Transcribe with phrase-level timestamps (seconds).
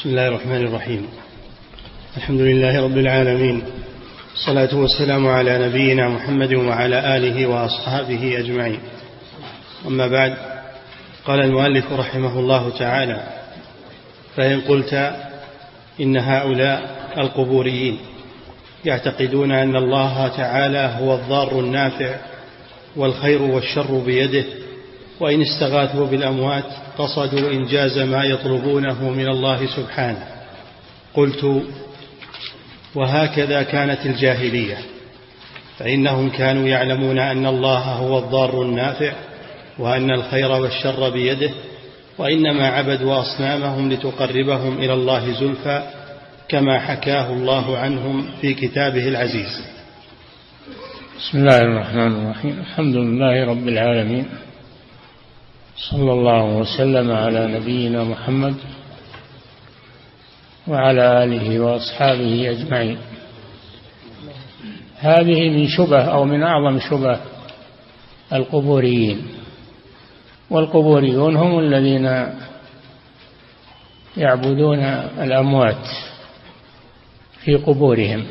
[0.00, 1.08] بسم الله الرحمن الرحيم.
[2.16, 3.62] الحمد لله رب العالمين.
[4.34, 8.78] الصلاة والسلام على نبينا محمد وعلى آله وأصحابه أجمعين.
[9.86, 10.36] أما بعد
[11.26, 13.22] قال المؤلف رحمه الله تعالى
[14.36, 15.12] فإن قلت
[16.00, 17.98] إن هؤلاء القبوريين
[18.84, 22.16] يعتقدون أن الله تعالى هو الضار النافع
[22.96, 24.44] والخير والشر بيده
[25.20, 26.64] وإن استغاثوا بالأموات
[26.98, 30.26] قصدوا إنجاز ما يطلبونه من الله سبحانه.
[31.14, 31.62] قلت
[32.94, 34.78] وهكذا كانت الجاهلية
[35.78, 39.12] فإنهم كانوا يعلمون أن الله هو الضار النافع
[39.78, 41.50] وأن الخير والشر بيده
[42.18, 45.82] وإنما عبدوا أصنامهم لتقربهم إلى الله زلفى
[46.48, 49.62] كما حكاه الله عنهم في كتابه العزيز.
[51.18, 52.60] بسم الله الرحمن الرحيم.
[52.60, 54.24] الحمد لله رب العالمين.
[55.88, 58.54] صلى الله وسلم على نبينا محمد
[60.68, 62.98] وعلى آله وأصحابه أجمعين.
[64.98, 67.20] هذه من شبه أو من أعظم شبه
[68.32, 69.26] القبوريين.
[70.50, 72.26] والقبوريون هم الذين
[74.16, 74.78] يعبدون
[75.18, 75.86] الأموات
[77.44, 78.24] في قبورهم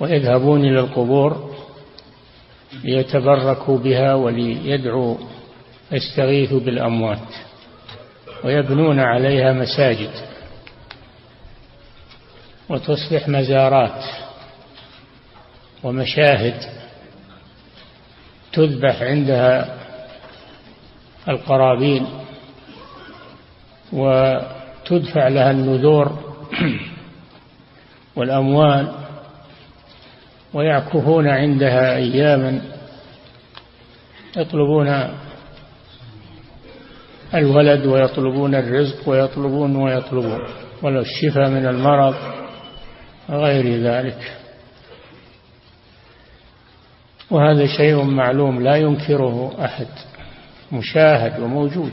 [0.00, 1.50] ويذهبون إلى القبور
[2.84, 5.16] ليتبركوا بها وليدعوا
[5.94, 7.34] يستغيثوا بالأموات
[8.44, 10.10] ويبنون عليها مساجد
[12.68, 14.04] وتصبح مزارات
[15.82, 16.54] ومشاهد
[18.52, 19.78] تذبح عندها
[21.28, 22.06] القرابين
[23.92, 26.34] وتدفع لها النذور
[28.16, 28.92] والأموال
[30.54, 32.62] ويعكفون عندها أياما
[34.36, 35.14] يطلبون
[37.34, 40.40] الولد ويطلبون الرزق ويطلبون ويطلبون
[40.82, 42.14] ولو الشفاء من المرض
[43.30, 44.36] غير ذلك.
[47.30, 49.86] وهذا شيء معلوم لا ينكره أحد
[50.72, 51.92] مشاهد وموجود.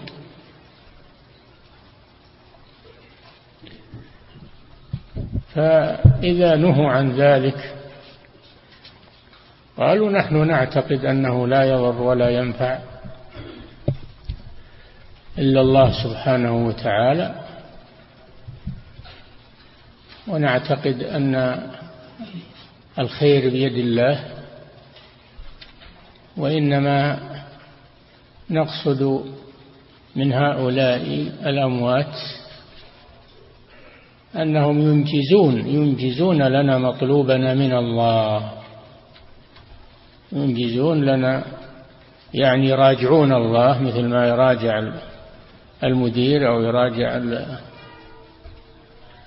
[5.55, 7.75] فإذا نهوا عن ذلك
[9.77, 12.90] قالوا نحن نعتقد أنه لا يضر ولا ينفع.
[15.41, 17.35] إلا الله سبحانه وتعالى.
[20.27, 21.59] ونعتقد أن
[22.99, 24.25] الخير بيد الله
[26.37, 27.19] وإنما
[28.49, 29.25] نقصد
[30.15, 31.03] من هؤلاء
[31.45, 32.15] الأموات
[34.35, 38.51] أنهم ينجزون ينجزون لنا مطلوبنا من الله.
[40.31, 41.43] ينجزون لنا
[42.33, 44.79] يعني يراجعون الله مثل ما يراجع
[45.83, 47.21] المدير أو يراجع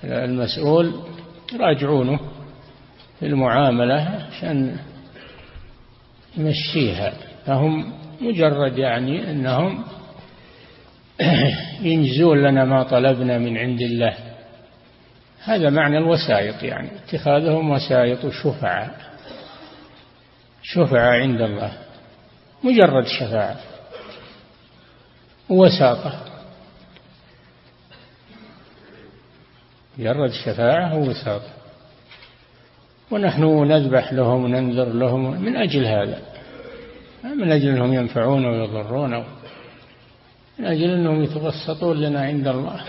[0.04, 0.94] المسؤول
[1.52, 2.20] يراجعونه
[3.20, 4.76] في المعامله عشان
[6.36, 7.12] يمشيها.
[7.46, 9.84] فهم مجرد يعني إنهم
[11.82, 14.14] ينجزون لنا ما طلبنا من عند الله.
[15.44, 18.94] هذا معنى الوسائط يعني اتخاذهم وسائط شفعاء
[20.62, 21.72] شفعاء عند الله
[22.64, 23.56] مجرد شفاعة.
[25.48, 26.33] وساطة.
[29.98, 31.50] مجرد شفاعة ووساطة
[33.10, 36.18] ونحن نذبح لهم وننذر لهم من أجل هذا.
[37.24, 39.24] من أجل أنهم ينفعون ويضرون
[40.58, 42.80] من أجل أنهم يتبسطون لنا عند الله.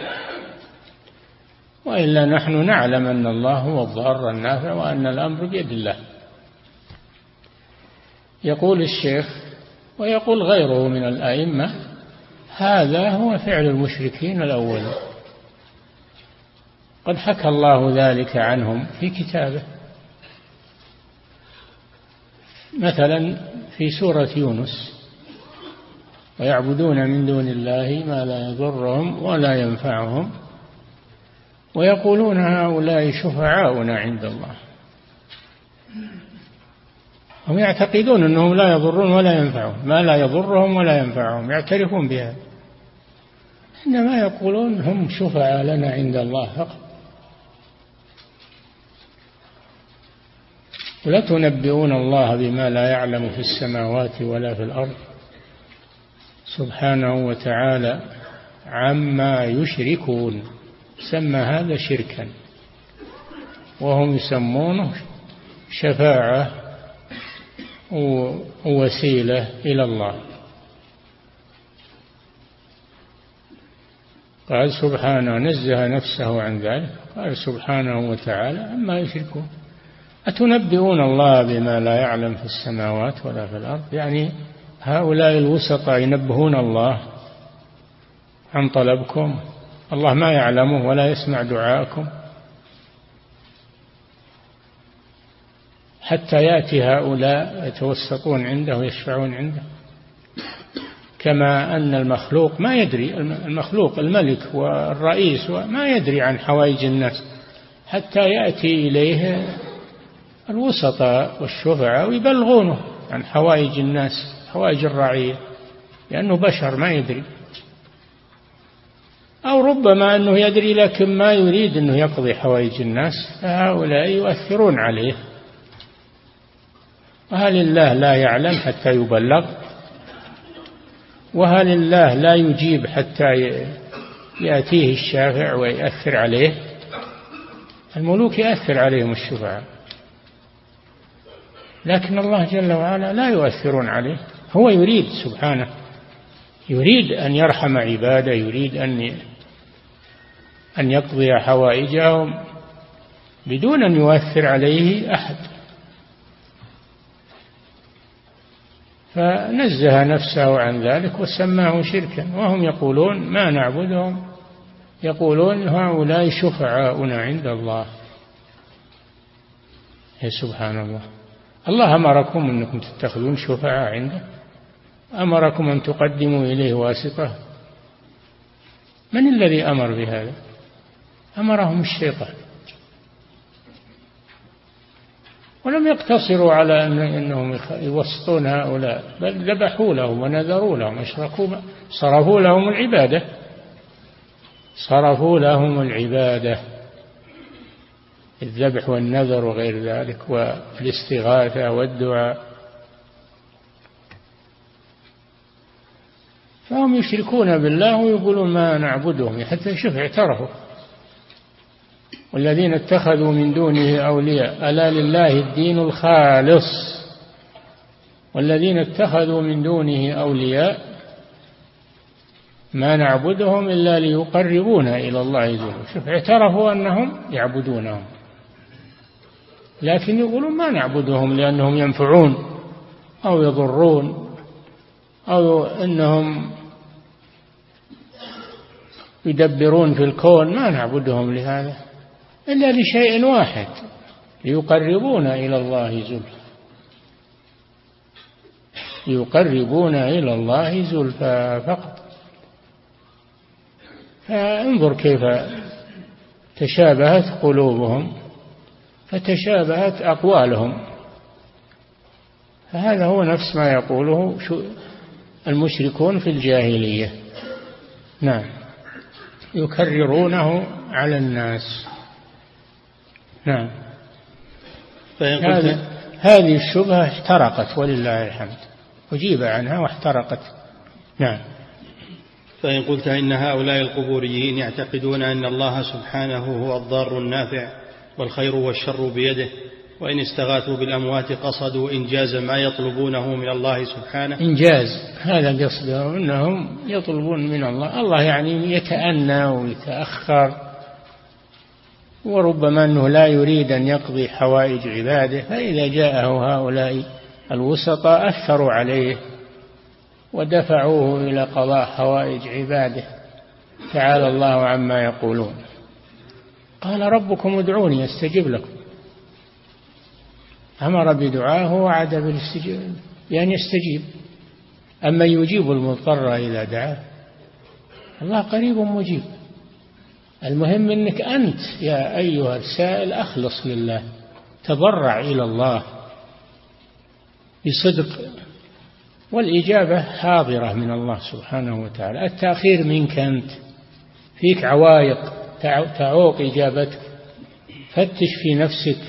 [1.86, 5.96] وإلا نحن نعلم أن الله هو الضار النافع وأن الأمر بيد الله.
[8.44, 9.26] يقول الشيخ
[10.00, 11.76] ويقول غيره من الأئمة
[12.58, 15.15] هذا هو فعل المشركين الأولين.
[17.06, 19.62] قد حكى الله ذلك عنهم في كتابه.
[22.80, 23.38] مثلا
[23.78, 24.96] في سورة يونس
[26.40, 30.32] ويعبدون من دون الله ما لا يضرهم ولا ينفعهم
[31.76, 34.56] ويقولون هؤلاء شفعاؤنا عند الله.
[37.48, 42.36] هم يعتقدون أنهم لا يضرون ولا ينفعون ما لا يضرهم ولا ينفعهم يعترفون بها.
[43.88, 46.85] إنما يقولون هم شفعاء لنا عند الله فقط.
[51.06, 54.96] ولا تنبئون الله بما لا يعلم في السماوات ولا في الأرض.
[56.58, 58.00] سبحانه وتعالى
[58.66, 60.44] عما يشركون.
[61.12, 62.28] سمى هذا شركا.
[63.82, 64.94] وهم يسمونه
[65.70, 66.52] شفاعة
[68.66, 70.16] ووسيلة إلى الله.
[74.50, 76.90] قال سبحانه نزه نفسه عن ذلك.
[77.16, 79.48] قال سبحانه وتعالى عما يشركون.
[80.28, 84.32] أتنبئون الله بما لا يعلم في السماوات ولا في الأرض؟ يعني
[84.82, 87.00] هؤلاء الوسطى ينبهون الله
[88.54, 89.40] عن طلبكم
[89.94, 92.06] الله ما يعلمه ولا يسمع دعاءكم.
[96.02, 99.62] حتى يأتي هؤلاء يتوسطون عنده ويشفعون عنده.
[101.20, 107.24] كما أن المخلوق ما يدري المخلوق الملك والرئيس ما يدري عن حوائج الناس.
[107.88, 109.48] حتى يأتي إليه
[110.50, 112.78] الوسطاء والشفعاء ويبلغونه
[113.12, 114.12] عن حوائج الناس
[114.52, 115.36] حوائج الرعية
[116.12, 117.24] لأنه بشر ما يدري.
[119.46, 125.14] أو ربما أنه يدري لكن ما يريد أنه يقضي حوائج الناس فهؤلاء يؤثرون عليه.
[127.32, 129.46] وهل الله لا يعلم حتى يبلغ؟
[131.34, 133.24] وهل الله لا يجيب حتى
[134.42, 136.54] يأتيه الشافع ويأثر عليه؟
[137.98, 139.75] الملوك يأثر عليهم الشفعاء.
[141.86, 144.18] لكن الله جل وعلا لا يؤثرون عليه.
[144.52, 145.68] هو يريد سبحانه
[146.70, 149.12] يريد أن يرحم عباده يريد أن
[150.80, 152.34] أن يقضي حوائجهم
[153.46, 155.36] بدون أن يؤثر عليه أحد.
[159.14, 164.24] فنزه نفسه عن ذلك وسماه شركا وهم يقولون ما نعبدهم؟
[165.04, 167.86] يقولون هؤلاء شفعاؤنا عند الله.
[170.24, 171.02] يا سبحان الله.
[171.70, 174.22] الله أمركم أنكم تتخذون شفعاء عنده.
[175.14, 177.36] أمركم أن تقدموا إليه واسطة.
[179.14, 180.34] من الذي أمر بهذا؟
[181.38, 182.34] أمرهم الشيطان.
[185.66, 191.48] ولم يقتصروا على أنهم يوسطون هؤلاء بل ذبحوا لهم ونذروا لهم أشركوا
[191.90, 193.22] صرفوا لهم العبادة.
[194.90, 196.75] صرفوا لهم العبادة.
[198.42, 202.38] الذبح والنذر وغير ذلك والاستغاثة والدعاء.
[206.70, 210.48] فهم يشركون بالله ويقولون ما نعبدهم حتى شوف اعترفوا.
[212.34, 216.66] والذين اتخذوا من دونه أولياء ألا لله الدين الخالص.
[218.34, 220.96] والذين اتخذوا من دونه أولياء
[222.74, 225.94] ما نعبدهم إلا ليقربونا إلى الله زلفى.
[225.94, 228.04] شوف اعترفوا أنهم يعبدونهم.
[229.86, 232.36] لكن يقولون ما نعبدهم لأنهم ينفعون
[233.26, 234.36] أو يضرون
[235.28, 236.52] أو أنهم
[239.26, 241.78] يدبرون في الكون ما نعبدهم لهذا
[242.50, 243.68] إلا لشيء واحد
[244.46, 246.36] ليقربونا إلى الله زلفى.
[249.08, 252.00] ليقربونا إلى الله زلفى فقط.
[254.28, 255.22] فانظر كيف
[256.58, 258.25] تشابهت قلوبهم.
[259.10, 260.78] فتشابهت أقوالهم.
[262.72, 264.38] فهذا هو نفس ما يقوله
[265.48, 267.12] المشركون في الجاهلية.
[268.22, 268.46] نعم.
[269.54, 271.86] يكررونه على الناس.
[273.46, 273.70] نعم.
[275.22, 275.80] هذه
[276.20, 278.58] هذه الشبهة احترقت ولله الحمد.
[279.14, 280.40] أجيب عنها واحترقت.
[281.20, 281.40] نعم.
[282.62, 287.85] فإن قلت إن هؤلاء القبوريين يعتقدون أن الله سبحانه هو الضار النافع
[288.18, 289.48] والخير والشر بيده
[290.02, 294.40] وإن استغاثوا بالأموات قصدوا إنجاز ما يطلبونه من الله سبحانه.
[294.40, 294.88] إنجاز
[295.22, 298.00] هذا قصدهم أنهم يطلبون من الله.
[298.00, 300.56] الله يعني يتأنى ويتأخر
[302.26, 307.04] وربما أنه لا يريد أن يقضي حوائج عباده فإذا جاءه هؤلاء
[307.52, 309.18] الوسطاء أثروا عليه
[310.34, 313.04] ودفعوه إلى قضاء حوائج عباده.
[313.94, 315.54] تعالى الله عما يقولون.
[316.86, 318.70] قال ربكم ادعوني استجب لكم.
[320.82, 322.94] أمر بدعاه ووعد بالاستجابة
[323.30, 324.02] بأن يستجيب.
[325.06, 326.98] أما يجيب المضطر إذا دعاه
[328.22, 329.24] الله قريب مجيب.
[330.44, 334.04] المهم أنك أنت يا أيها السائل أخلص لله
[334.64, 335.84] تضرع إلى الله
[337.66, 338.20] بصدق
[339.32, 342.26] والإجابة حاضرة من الله سبحانه وتعالى.
[342.26, 343.52] التأخير منك أنت
[344.40, 345.45] فيك عوائق.
[345.98, 347.00] تعوق إجابتك
[347.94, 349.02] فتش في نفسك.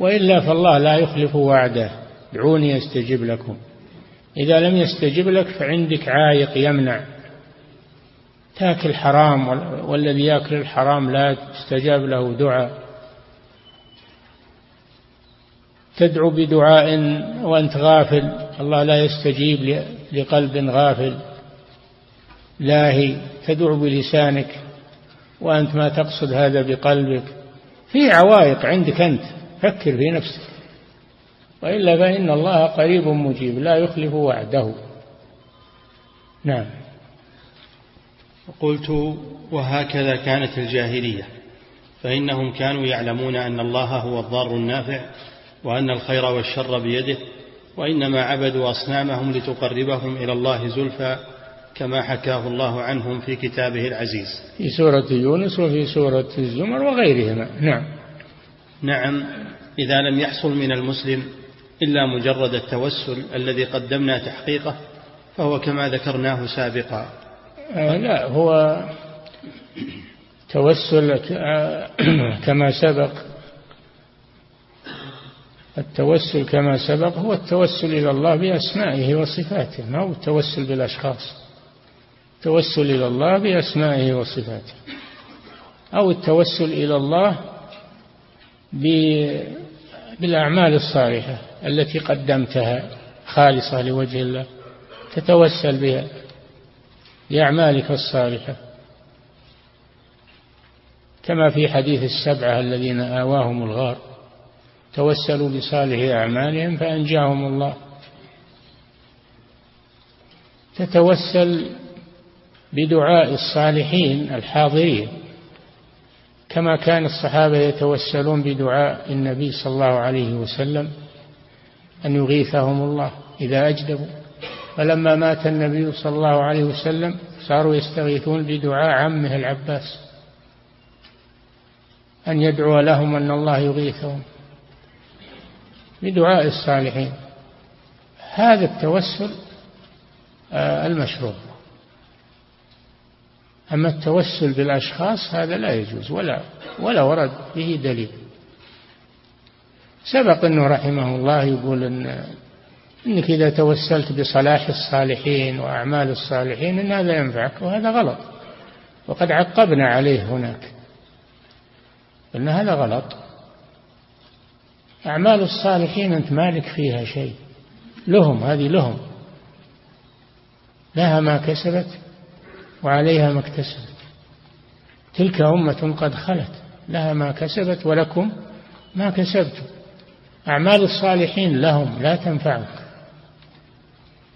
[0.00, 1.90] وإلا فالله لا يخلف وعده
[2.32, 3.56] ادعوني يستجب لكم.
[4.36, 7.04] إذا لم يستجب لك فعندك عائق يمنع.
[8.56, 9.48] تاكل حرام
[9.88, 12.78] والذي ياكل الحرام لا تستجاب له دعاء.
[15.96, 16.98] تدعو بدعاء
[17.42, 21.27] وأنت غافل الله لا يستجيب لقلب غافل.
[22.60, 24.60] لاهي تدعو بلسانك
[25.40, 27.24] وأنت ما تقصد هذا بقلبك.
[27.92, 29.22] في عوائق عندك أنت
[29.62, 30.48] فكر في نفسك.
[31.62, 34.74] وإلا فإن الله قريب مجيب لا يخلف وعده.
[36.44, 36.66] نعم.
[38.60, 39.16] قلت
[39.52, 41.38] وهكذا كانت الجاهلية.
[42.02, 45.00] فإنهم كانوا يعلمون أن الله هو الضار النافع
[45.64, 47.16] وأن الخير والشر بيده
[47.76, 51.16] وإنما عبدوا أصنامهم لتقربهم إلى الله زلفى
[51.78, 54.42] كما حكاه الله عنهم في كتابه العزيز.
[54.56, 57.48] في سورة يونس وفي سورة الزمر وغيرهما.
[57.60, 57.84] نعم.
[58.82, 59.24] نعم
[59.78, 61.22] إذا لم يحصل من المسلم
[61.82, 64.76] إلا مجرد التوسل الذي قدمنا تحقيقه
[65.36, 67.08] فهو كما ذكرناه سابقا.
[67.74, 68.76] آه لا هو
[70.50, 71.18] توسل
[72.46, 73.10] كما سبق.
[75.78, 81.47] التوسل كما سبق هو التوسل إلى الله بأسمائه وصفاته ما هو التوسل بالأشخاص؟
[82.38, 84.74] التوسل إلى الله بأسمائه وصفاته
[85.94, 87.36] أو التوسل إلى الله
[90.20, 92.90] بالأعمال الصالحة التي قدمتها
[93.26, 94.46] خالصة لوجه الله
[95.14, 96.04] تتوسل بها
[97.30, 98.56] بأعمالك الصالحة.
[101.22, 103.96] كما في حديث السبعة الذين آواهم الغار
[104.94, 107.76] توسلوا بصالح أعمالهم فأنجاهم الله.
[110.76, 111.66] تتوسل
[112.72, 115.08] بدعاء الصالحين الحاضرين
[116.48, 120.90] كما كان الصحابة يتوسلون بدعاء النبي صلى الله عليه وسلم
[122.04, 123.10] أن يغيثهم الله
[123.40, 124.06] إذا أجدبوا.
[124.76, 127.16] فلما مات النبي صلى الله عليه وسلم
[127.48, 129.98] صاروا يستغيثون بدعاء عمه العباس
[132.28, 134.22] أن يدعو لهم أن الله يغيثهم.
[136.02, 137.12] بدعاء الصالحين
[138.34, 139.30] هذا التوسل
[140.52, 141.47] آه، المشروع.
[143.72, 146.40] أما التوسل بالأشخاص هذا لا يجوز ولا
[146.78, 148.08] ولا ورد به دليل.
[150.04, 152.24] سبق أنه رحمه الله يقول أن
[153.06, 158.18] أنك إذا توسلت بصلاح الصالحين وأعمال الصالحين أن هذا ينفعك وهذا غلط
[159.06, 160.72] وقد عقبنا عليه هناك.
[162.36, 163.16] أن هذا غلط.
[165.06, 167.34] أعمال الصالحين أنت مالك فيها شيء
[168.06, 168.98] لهم هذه لهم.
[170.96, 171.86] لها ما كسبت.
[172.82, 173.98] وعليها ما اكتسبت
[175.14, 176.52] تلك أمة قد خلت
[176.88, 178.32] لها ما كسبت ولكم
[178.94, 179.62] ما كسبتم.
[180.48, 182.68] أعمال الصالحين لهم لا تنفعك.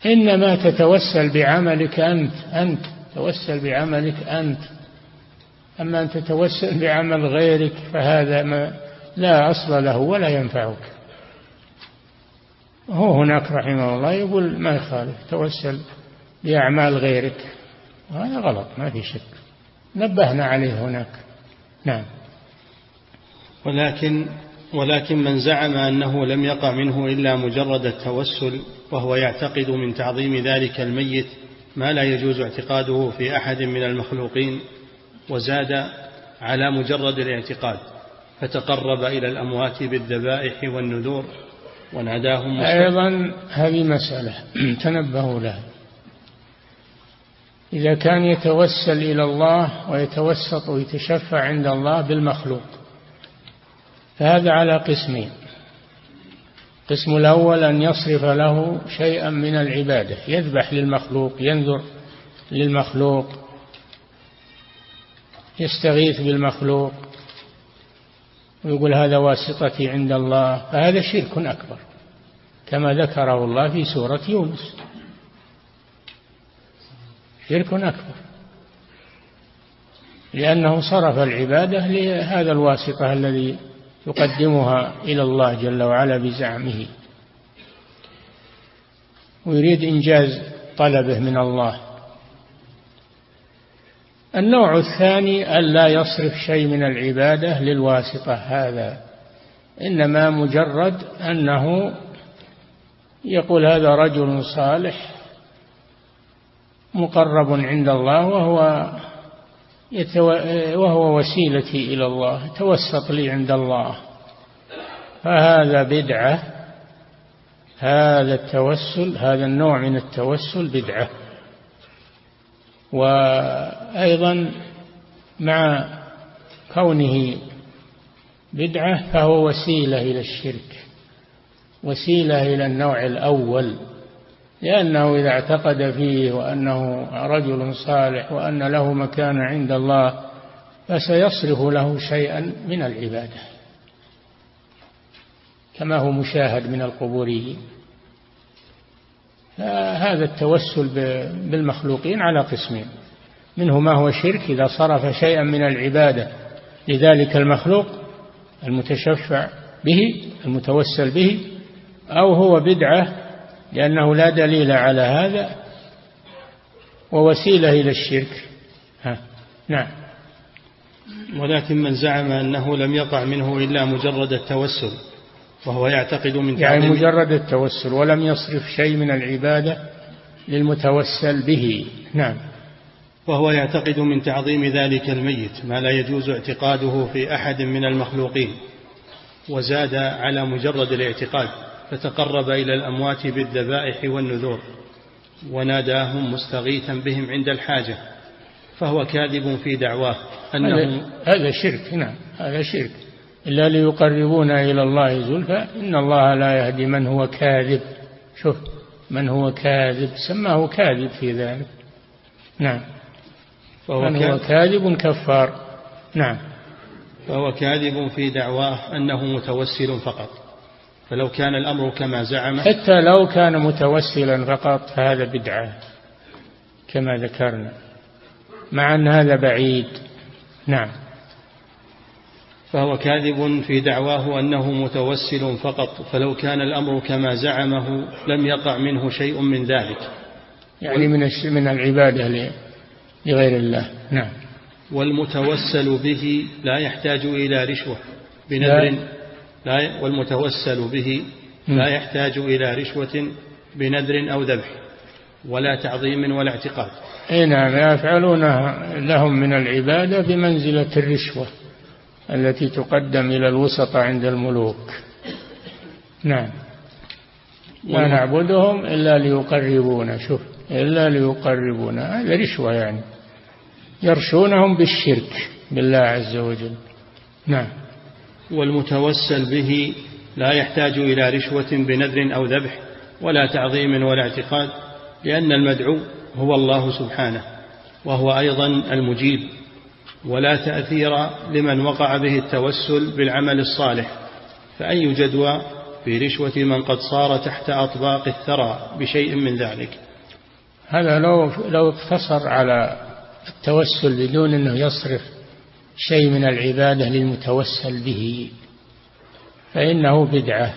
[0.07, 4.61] إنما تتوسل بعملك أنت أنت توسل بعملك أنت.
[5.81, 8.73] أما أن تتوسل بعمل غيرك فهذا ما
[9.17, 10.93] لا أصل له ولا ينفعك.
[12.91, 15.79] هو هناك رحمه الله يقول ما يخالف توسل
[16.45, 17.47] بأعمال غيرك.
[18.13, 19.21] وهذا غلط ما في شك.
[19.97, 21.09] نبهنا عليه هناك.
[21.85, 22.05] نعم.
[23.65, 24.27] ولكن
[24.75, 30.81] ولكن من زعم أنه لم يقع منه إلا مجرد التوسل وهو يعتقد من تعظيم ذلك
[30.81, 31.27] الميت
[31.77, 34.61] ما لا يجوز اعتقاده في أحد من المخلوقين
[35.29, 35.87] وزاد
[36.41, 37.79] على مجرد الاعتقاد
[38.41, 41.25] فتقرب إلى الأموات بالذبائح والنذور
[41.93, 44.35] وناداهم أيضا هذه مسألة.
[44.85, 45.72] تنبهوا لها.
[47.73, 52.63] إذا كان يتوسل إلى الله ويتوسط ويتشفع عند الله بالمخلوق.
[54.19, 55.31] فهذا على قسمين.
[56.83, 60.17] القسم الأول أن يصرف له شيئا من العبادة.
[60.29, 61.83] يذبح للمخلوق ينذر
[62.51, 63.27] للمخلوق
[65.61, 66.93] يستغيث بالمخلوق
[68.65, 70.63] ويقول هذا واسطتي عند الله.
[70.73, 71.79] فهذا شرك أكبر
[72.67, 74.77] كما ذكره الله في سورة يونس.
[77.53, 78.15] شرك أكبر
[80.35, 83.57] لأنه صرف العبادة لهذا الواسطة الذي
[84.07, 86.87] يقدمها إلى الله جل وعلا بزعمه.
[89.47, 90.43] ويريد إنجاز
[90.77, 91.81] طلبه من الله.
[94.37, 99.01] النوع الثاني ألا يصرف شيء من العبادة للواسطة هذا.
[99.81, 101.95] إنما مجرد أنه
[103.25, 105.22] يقول هذا رجل صالح
[106.95, 108.91] مقرب عند الله وهو
[109.93, 110.27] يتو...
[110.81, 113.97] وهو وسيلتي إلى الله توسط لي عند الله.
[115.23, 116.43] فهذا بدعة
[117.79, 121.09] هذا التوسل هذا النوع من التوسل بدعة.
[122.93, 124.51] وأيضا
[125.41, 125.89] مع
[126.75, 127.37] كونه
[128.53, 130.85] بدعة فهو وسيلة إلى الشرك
[131.85, 133.77] وسيلة إلى النوع الأول.
[134.63, 140.21] لأنه إذا اعتقد فيه وأنه رجل صالح وأن له مكان عند الله
[140.89, 143.41] فسيصرف له شيئا من العبادة
[145.75, 147.57] كما هو مشاهد من القبوريين.
[149.99, 150.89] هذا التوسل
[151.51, 152.87] بالمخلوقين على قسمين.
[153.57, 156.29] منه ما هو شرك إذا صرف شيئا من العبادة
[156.89, 157.87] لذلك المخلوق
[158.67, 159.49] المتشفع
[159.85, 161.41] به المتوسل به
[162.11, 163.22] أو هو بدعة
[163.73, 165.57] لأنه لا دليل على هذا
[167.13, 168.45] ووسيلة إلى الشرك.
[169.03, 169.19] ها.
[169.69, 169.87] نعم.
[171.37, 174.93] ولكن من زعم أنه لم يقع منه إلا مجرد التوسل
[175.67, 179.79] وهو يعتقد من يعني مجرد التوسل ولم يصرف شيء من العبادة
[180.49, 181.87] للمتوسل به.
[182.15, 182.37] نعم.
[183.27, 188.51] وهو يعتقد من تعظيم ذلك الميت ما لا يجوز اعتقاده في أحد من المخلوقين
[189.49, 191.49] وزاد على مجرد الاعتقاد.
[191.93, 194.61] فتقرب إلى الأموات بالذبائح والنذور
[195.51, 197.97] وناداهم مستغيثا بهم عند الحاجة
[198.79, 200.17] فهو كاذب في دعواه
[200.55, 202.91] أنه هذا شرك نعم هذا شرك.
[203.47, 207.81] إلا ليقربونا إلى الله زلفى إن الله لا يهدي من هو كاذب.
[208.37, 208.57] شوف
[209.11, 211.67] من هو كاذب سماه كاذب في ذلك.
[212.59, 212.81] نعم.
[213.87, 215.61] فهو من هو كاذب؟ كفار.
[216.15, 216.39] نعم.
[217.29, 220.42] فهو كاذب في دعواه أنه متوسل فقط.
[221.13, 222.61] فلو كان الأمر كما زعم.
[222.61, 225.73] حتى لو كان متوسلا فقط فهذا بدعة
[226.89, 227.73] كما ذكرنا.
[228.73, 229.87] مع أن هذا بعيد.
[230.67, 230.89] نعم.
[232.71, 239.11] فهو كاذب في دعواه أنه متوسل فقط فلو كان الأمر كما زعمه لم يقع منه
[239.11, 240.11] شيء من ذلك.
[240.83, 242.51] يعني من من العبادة
[243.27, 243.91] لغير الله.
[244.11, 244.31] نعم.
[244.93, 247.97] والمتوسل به لا يحتاج إلى رشوة
[248.51, 249.22] بنذر.
[249.67, 251.23] لا والمتوسل به
[251.69, 253.29] لا يحتاج إلى رشوة
[253.77, 254.71] بنذر أو ذبح
[255.49, 256.91] ولا تعظيم ولا اعتقاد.
[257.31, 261.47] أي نعم يفعلونها لهم من العبادة بمنزلة الرشوة
[262.31, 264.91] التي تقدم إلى الوسط عند الملوك.
[266.25, 266.49] نعم.
[267.85, 272.21] لا نعبدهم إلا ليقربونا شوف إلا ليقربونا.
[272.21, 273.01] هذا رشوة يعني.
[274.03, 276.75] يرشونهم بالشرك بالله عز وجل.
[277.47, 277.82] نعم.
[278.51, 279.95] والمتوسل به
[280.37, 282.79] لا يحتاج إلى رشوة بنذر أو ذبح
[283.21, 284.69] ولا تعظيم ولا اعتقاد
[285.25, 285.99] لأن المدعو
[286.37, 287.43] هو الله سبحانه
[288.05, 289.41] وهو أيضا المجيب.
[290.25, 291.11] ولا تأثير
[291.51, 294.11] لمن وقع به التوسل بالعمل الصالح
[294.79, 295.63] فأي جدوى
[296.05, 299.99] في رشوة من قد صار تحت أطباق الثرى بشيء من ذلك.
[300.89, 302.97] هذا لو لو اقتصر على
[303.49, 305.23] التوسل بدون أنه يصرف
[305.97, 308.51] شيء من العبادة للمتوسل به.
[309.73, 310.75] فإنه بدعة.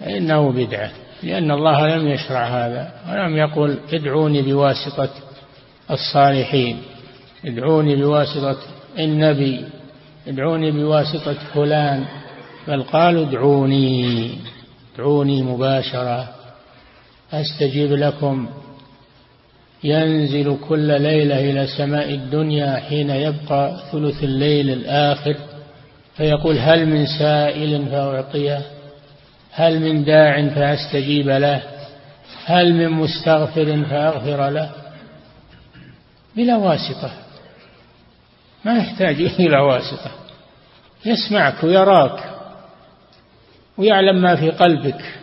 [0.00, 0.90] فإنه بدعة.
[1.22, 5.10] لأن الله لم يشرع هذا ولم يقل ادعوني بواسطة
[5.90, 6.82] الصالحين.
[7.44, 8.58] ادعوني بواسطة
[8.98, 9.64] النبي.
[10.28, 12.04] ادعوني بواسطة فلان.
[12.68, 14.30] بل قالوا ادعوني.
[14.94, 16.28] ادعوني مباشرة.
[17.32, 18.48] أستجيب لكم.
[19.84, 25.36] ينزل كل ليلة إلى سماء الدنيا حين يبقى ثلث الليل الآخر
[26.16, 28.62] فيقول هل من سائل فأعطيه
[29.52, 31.62] هل من داع فأستجيب له
[32.44, 34.70] هل من مستغفر فأغفر له؟
[36.36, 37.10] بلا واسطة.
[38.64, 40.10] ما يحتاج إلى واسطة.
[41.04, 42.24] يسمعك ويراك
[43.78, 45.14] ويعلم ما في قلبك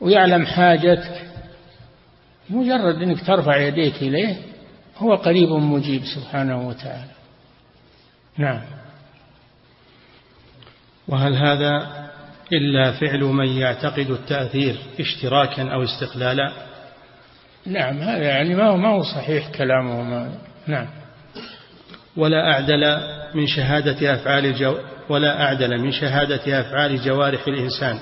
[0.00, 1.29] ويعلم حاجتك.
[2.50, 4.36] مجرد إنك ترفع يديك إليه
[4.96, 7.10] هو قريب مجيب سبحانه وتعالى.
[8.38, 8.60] نعم.
[11.08, 12.00] وهل هذا
[12.52, 16.52] إلا فعل من يعتقد التأثير اشتراكا أو استقلالا؟
[17.66, 20.02] نعم هذا يعني ما هو ما هو صحيح كلامه.
[20.02, 20.32] ما
[20.66, 20.86] نعم.
[22.16, 23.00] ولا أعدل
[23.34, 27.98] من شهادة أفعال الجو ولا أعدل من شهادة أفعال جوارح الإنسان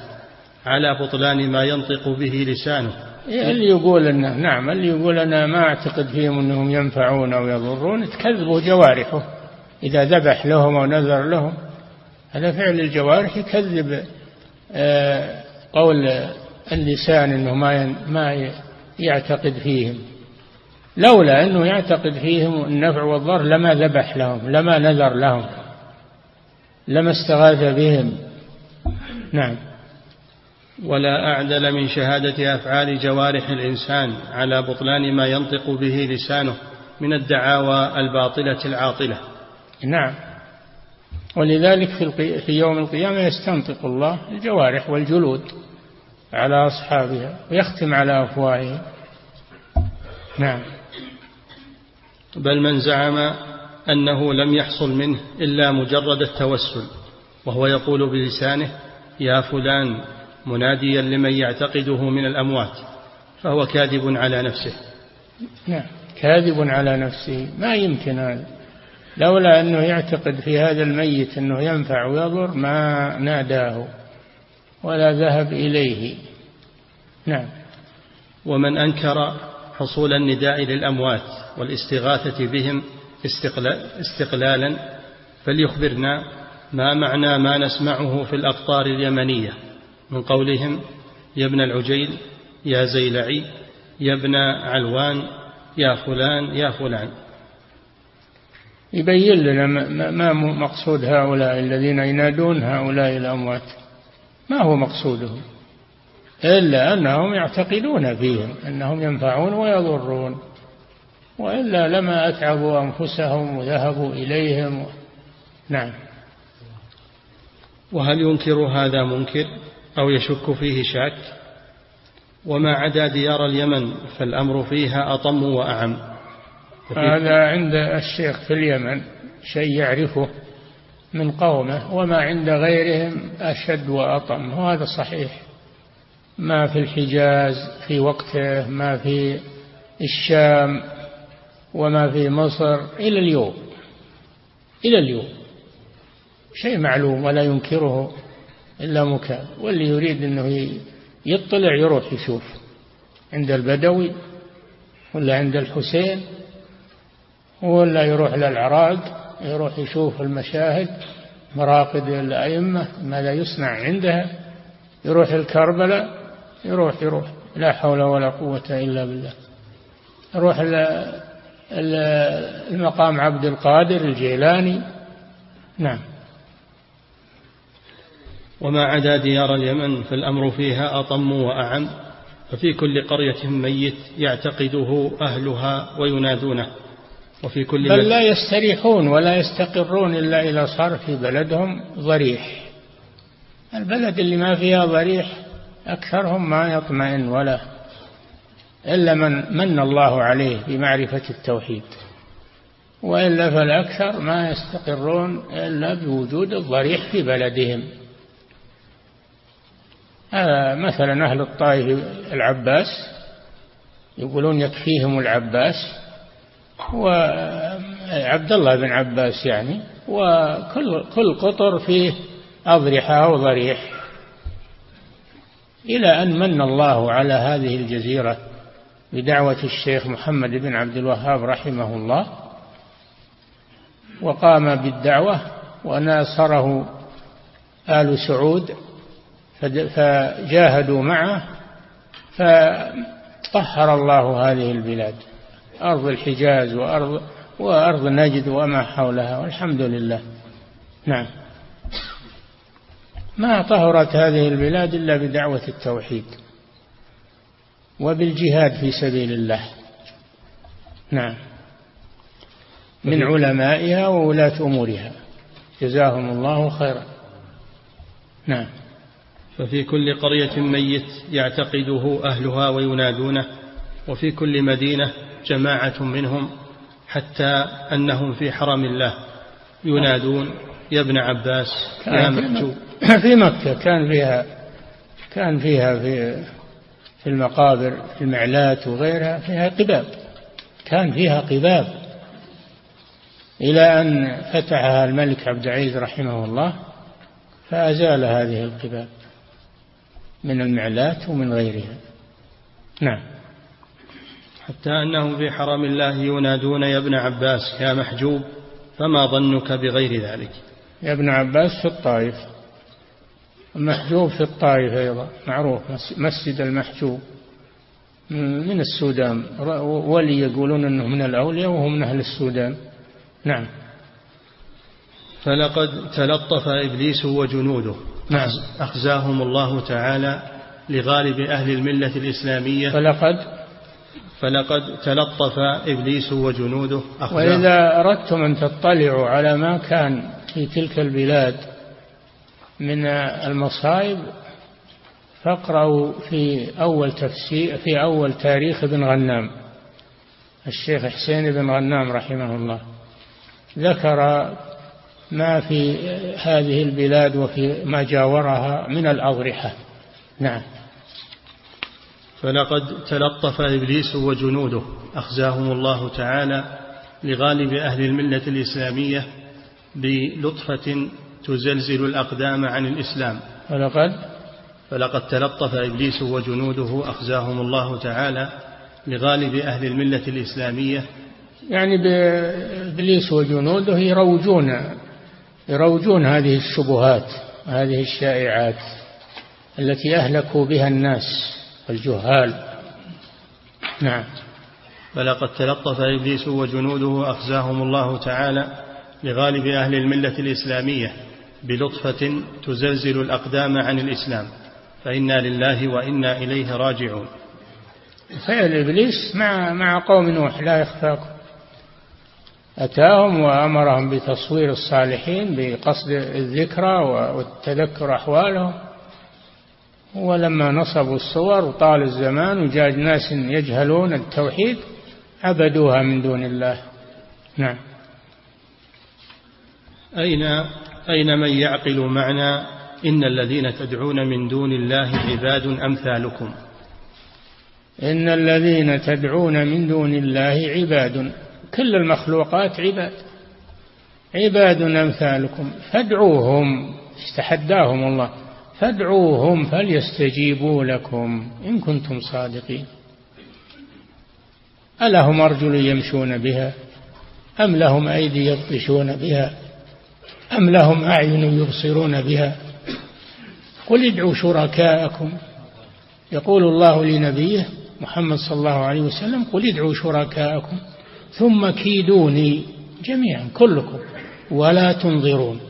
[0.67, 3.08] على بطلان ما ينطق به لسانه.
[3.29, 8.61] اللي يقول أنه نعم اللي يقول أنا ما أعتقد فيهم أنهم ينفعون أو يضرون تكذبوا
[8.61, 9.23] جوارحه.
[9.83, 11.55] إذا ذبح لهم أو نذر لهم
[12.31, 14.05] هذا فعل الجوارح يكذب
[14.73, 16.09] آه، قول
[16.73, 18.51] اللسان أنه ما ما
[18.99, 19.99] يعتقد فيهم.
[20.97, 25.45] لولا أنه يعتقد فيهم النفع والضر لما ذبح لهم لما نذر لهم
[26.89, 28.13] لما استغاث بهم.
[29.33, 29.57] نعم.
[30.85, 36.55] ولا أعدل من شهادة أفعال جوارح الإنسان على بطلان ما ينطق به لسانه
[37.01, 39.19] من الدعاوى الباطلة العاطلة.
[39.85, 40.15] نعم.
[41.37, 45.43] ولذلك في, في يوم القيامة يستنطق الله الجوارح والجلود
[46.33, 48.81] على أصحابها ويختم على أفواههم.
[50.39, 50.61] نعم.
[52.37, 53.35] بل من زعم
[53.89, 56.85] أنه لم يحصل منه إلا مجرد التوسل
[57.47, 58.71] وهو يقول بلسانه
[59.21, 60.01] يا فلان
[60.47, 62.79] مناديا لمن يعتقده من الأموات
[63.43, 64.73] فهو كاذب على نفسه.
[65.67, 65.83] نعم.
[66.21, 67.49] كاذب على نفسه.
[67.59, 68.47] ما يمكن هذا.
[69.17, 73.89] لولا أنه يعتقد في هذا الميت أنه ينفع ويضر ما ناداه
[74.83, 76.15] ولا ذهب إليه.
[77.27, 77.47] نعم.
[78.47, 79.37] ومن أنكر
[79.79, 81.23] حصول النداء للأموات
[81.59, 82.83] والاستغاثة بهم
[84.01, 84.77] استقلالا
[85.45, 86.23] فليخبرنا
[86.73, 89.68] ما معنى ما نسمعه في الأقطار اليمنية.
[90.11, 90.81] من قولهم
[91.37, 92.19] يا ابن العجيل
[92.65, 93.45] يا زيلعي
[94.01, 95.23] يا ابن علوان
[95.79, 97.09] يا فلان يا فلان.
[98.93, 99.67] يبين لنا
[100.11, 103.63] ما مقصود هؤلاء الذين ينادون هؤلاء الأموات.
[104.51, 105.41] ما هو مقصودهم؟
[106.45, 110.39] إلا أنهم يعتقدون فيهم أنهم ينفعون ويضرون.
[111.39, 114.87] وإلا لما أتعبوا أنفسهم وذهبوا إليهم.
[115.69, 115.93] نعم.
[117.93, 119.47] وهل ينكر هذا منكر؟
[119.99, 121.19] أو يشك فيه شاك
[122.47, 125.97] وما عدا ديار اليمن فالأمر فيها أطم وأعم.
[126.97, 129.03] هذا عند الشيخ في اليمن
[129.43, 130.29] شيء يعرفه
[131.15, 135.41] من قومه وما عند غيرهم أشد وأطم وهذا صحيح.
[136.39, 137.55] ما في الحجاز
[137.87, 139.41] في وقته ما في
[140.01, 140.83] الشام
[141.75, 143.55] وما في مصر إلى اليوم
[144.85, 145.29] إلى اليوم.
[146.55, 148.13] شيء معلوم ولا ينكره.
[148.81, 150.71] إلا مكان واللي يريد أنه
[151.27, 152.43] يطلع يروح يشوف
[153.33, 154.13] عند البدوي
[155.15, 156.21] ولا عند الحسين
[157.63, 160.89] ولا يروح للعراق يروح يشوف المشاهد
[161.57, 164.31] مراقد الأئمة ماذا يصنع عندها
[165.05, 166.19] يروح الكربلاء
[166.65, 169.33] يروح يروح لا حول ولا قوة إلا بالله.
[170.35, 170.57] يروح
[172.71, 174.81] المقام عبد القادر الجيلاني.
[175.79, 175.99] نعم.
[178.61, 181.89] وما عدا ديار اليمن فالأمر فيها أطم وأعم
[182.51, 186.67] ففي كل قرية ميت يعتقده أهلها وينادونه
[187.45, 192.65] وفي كل بل لا يستريحون ولا يستقرون إلا إذا صار في بلدهم ضريح.
[193.75, 195.27] البلد اللي ما فيها ضريح
[195.87, 197.61] أكثرهم ما يطمئن ولا
[198.87, 201.83] إلا من من الله عليه بمعرفة التوحيد
[203.03, 207.83] وإلا فالأكثر ما يستقرون إلا بوجود الضريح في بلدهم.
[210.31, 211.99] هذا مثلا أهل الطائف
[212.33, 212.87] العباس
[214.19, 215.75] يقولون يكفيهم العباس
[216.95, 222.13] وعبد الله بن عباس يعني وكل كل قطر فيه
[222.67, 223.91] أضرحة أو ضريح.
[225.85, 228.37] إلى أن من الله على هذه الجزيرة
[229.13, 232.27] بدعوة الشيخ محمد بن عبد الوهاب رحمه الله
[234.23, 235.41] وقام بالدعوة
[235.85, 236.89] وناصره
[237.89, 238.75] آل سعود
[239.61, 241.49] فجاهدوا معه
[242.33, 245.15] فطهر الله هذه البلاد
[245.83, 247.23] أرض الحجاز وأرض
[247.59, 250.21] وأرض نجد وما حولها والحمد لله.
[251.07, 251.27] نعم.
[253.39, 256.25] ما طهرت هذه البلاد إلا بدعوة التوحيد
[258.01, 259.61] وبالجهاد في سبيل الله.
[261.11, 261.35] نعم.
[263.05, 265.13] من علمائها وولاة أمورها.
[265.83, 267.03] جزاهم الله خيرا.
[268.47, 268.67] نعم.
[269.59, 273.47] ففي كل قرية ميت يعتقده أهلها وينادونه
[274.09, 275.13] وفي كل مدينة
[275.47, 276.51] جماعة منهم
[277.09, 279.15] حتى أنهم في حرم الله
[279.85, 280.51] ينادون
[280.93, 281.69] يا ابن عباس
[282.07, 282.75] يا محجوب
[283.23, 284.47] في مكة كان فيها
[285.35, 286.43] كان فيها في
[287.23, 290.05] في المقابر في المعلات وغيرها فيها قباب
[290.89, 291.87] كان فيها قباب.
[293.61, 296.75] إلى أن فتحها الملك عبد العزيز رحمه الله
[297.71, 299.09] فأزال هذه القباب.
[300.45, 301.97] من المعلات ومن غيرها.
[303.01, 303.21] نعم.
[304.67, 308.43] حتى أنهم في حرم الله ينادون يا ابن عباس يا محجوب
[308.97, 310.51] فما ظنك بغير ذلك؟
[311.03, 312.35] يا ابن عباس في الطائف.
[313.77, 315.83] المحجوب في الطائف أيضا معروف
[316.17, 317.21] مسجد المحجوب.
[318.31, 319.45] من السودان.
[320.07, 322.77] ولي يقولون أنه من الأولياء وهو من أهل السودان.
[323.45, 323.67] نعم.
[325.43, 327.95] فلقد تلطف إبليس وجنوده.
[328.31, 328.49] نعم.
[328.81, 330.43] أخزاهم الله تعالى
[330.89, 332.91] لغالب أهل الملة الإسلامية.
[332.91, 333.59] فلقد
[334.41, 337.01] فلقد تلطف إبليس وجنوده
[337.33, 341.55] وإذا أردتم أن تطلعوا على ما كان في تلك البلاد
[342.81, 344.19] من المصائب
[345.43, 349.51] فاقرأوا في أول تفسير في أول تاريخ ابن غنام.
[350.67, 352.81] الشيخ حسين بن غنام رحمه الله.
[353.79, 354.49] ذكر
[355.33, 359.73] ما في هذه البلاد وفي ما جاورها من الأضرحة.
[360.41, 360.63] نعم.
[362.41, 364.83] فلقد تلطف إبليس وجنوده.
[365.15, 366.65] أخزاهم الله تعالى
[367.25, 369.27] لغالب أهل الملة الإسلامية
[369.95, 371.09] بلطفة
[371.45, 373.41] تزلزل الأقدام عن الإسلام.
[373.69, 374.13] فلقد
[374.91, 377.11] فلقد تلطف إبليس وجنوده.
[377.11, 378.49] أخزاهم الله تعالى
[379.07, 381.05] لغالب أهل الملة الإسلامية.
[381.71, 384.99] يعني بإبليس وجنوده يروجون
[385.69, 387.27] يروجون هذه الشبهات
[387.67, 388.79] هذه الشائعات
[389.79, 391.57] التي أهلكوا بها الناس
[391.91, 392.55] الجهال.
[394.01, 394.25] نعم.
[395.15, 398.85] فلقد تلطف إبليس وجنوده أخزاهم الله تعالى
[399.25, 401.13] لغالب أهل الملة الإسلامية
[401.63, 402.33] بلطفة
[402.67, 404.49] تزلزل الأقدام عن الإسلام.
[405.05, 407.27] فإنا لله وإنا إليه راجعون.
[408.47, 411.38] فعل إبليس مع مع قوم نوح لا يخفاكم.
[412.79, 418.73] أتاهم وأمرهم بتصوير الصالحين بقصد الذكرى والتذكر أحوالهم.
[420.15, 424.77] ولما نصبوا الصور وطال الزمان وجاء ناس يجهلون التوحيد
[425.43, 426.83] عبدوها من دون الله.
[427.57, 427.77] نعم.
[430.19, 430.43] أين
[431.09, 432.67] أين من يعقل معنى
[433.07, 436.55] إن الذين تدعون من دون الله عباد أمثالكم؟
[438.03, 441.33] إن الذين تدعون من دون الله عباد.
[441.75, 443.13] كل المخلوقات عباد.
[444.35, 446.95] عباد أمثالكم فادعوهم
[447.27, 448.31] استحداهم الله
[448.79, 452.85] فادعوهم فليستجيبوا لكم إن كنتم صادقين.
[455.03, 456.73] ألهم أرجل يمشون بها؟
[457.61, 459.53] أم لهم أيدي يبطشون بها؟
[460.59, 462.57] أم لهم أعين يبصرون بها؟
[463.87, 465.33] قل ادعوا شركاءكم.
[466.33, 467.69] يقول الله لنبيه
[468.01, 470.79] محمد صلى الله عليه وسلم قل ادعوا شركاءكم.
[471.39, 472.63] ثم كيدوني
[473.05, 473.99] جميعا كلكم.
[474.51, 475.61] ولا تنظرون.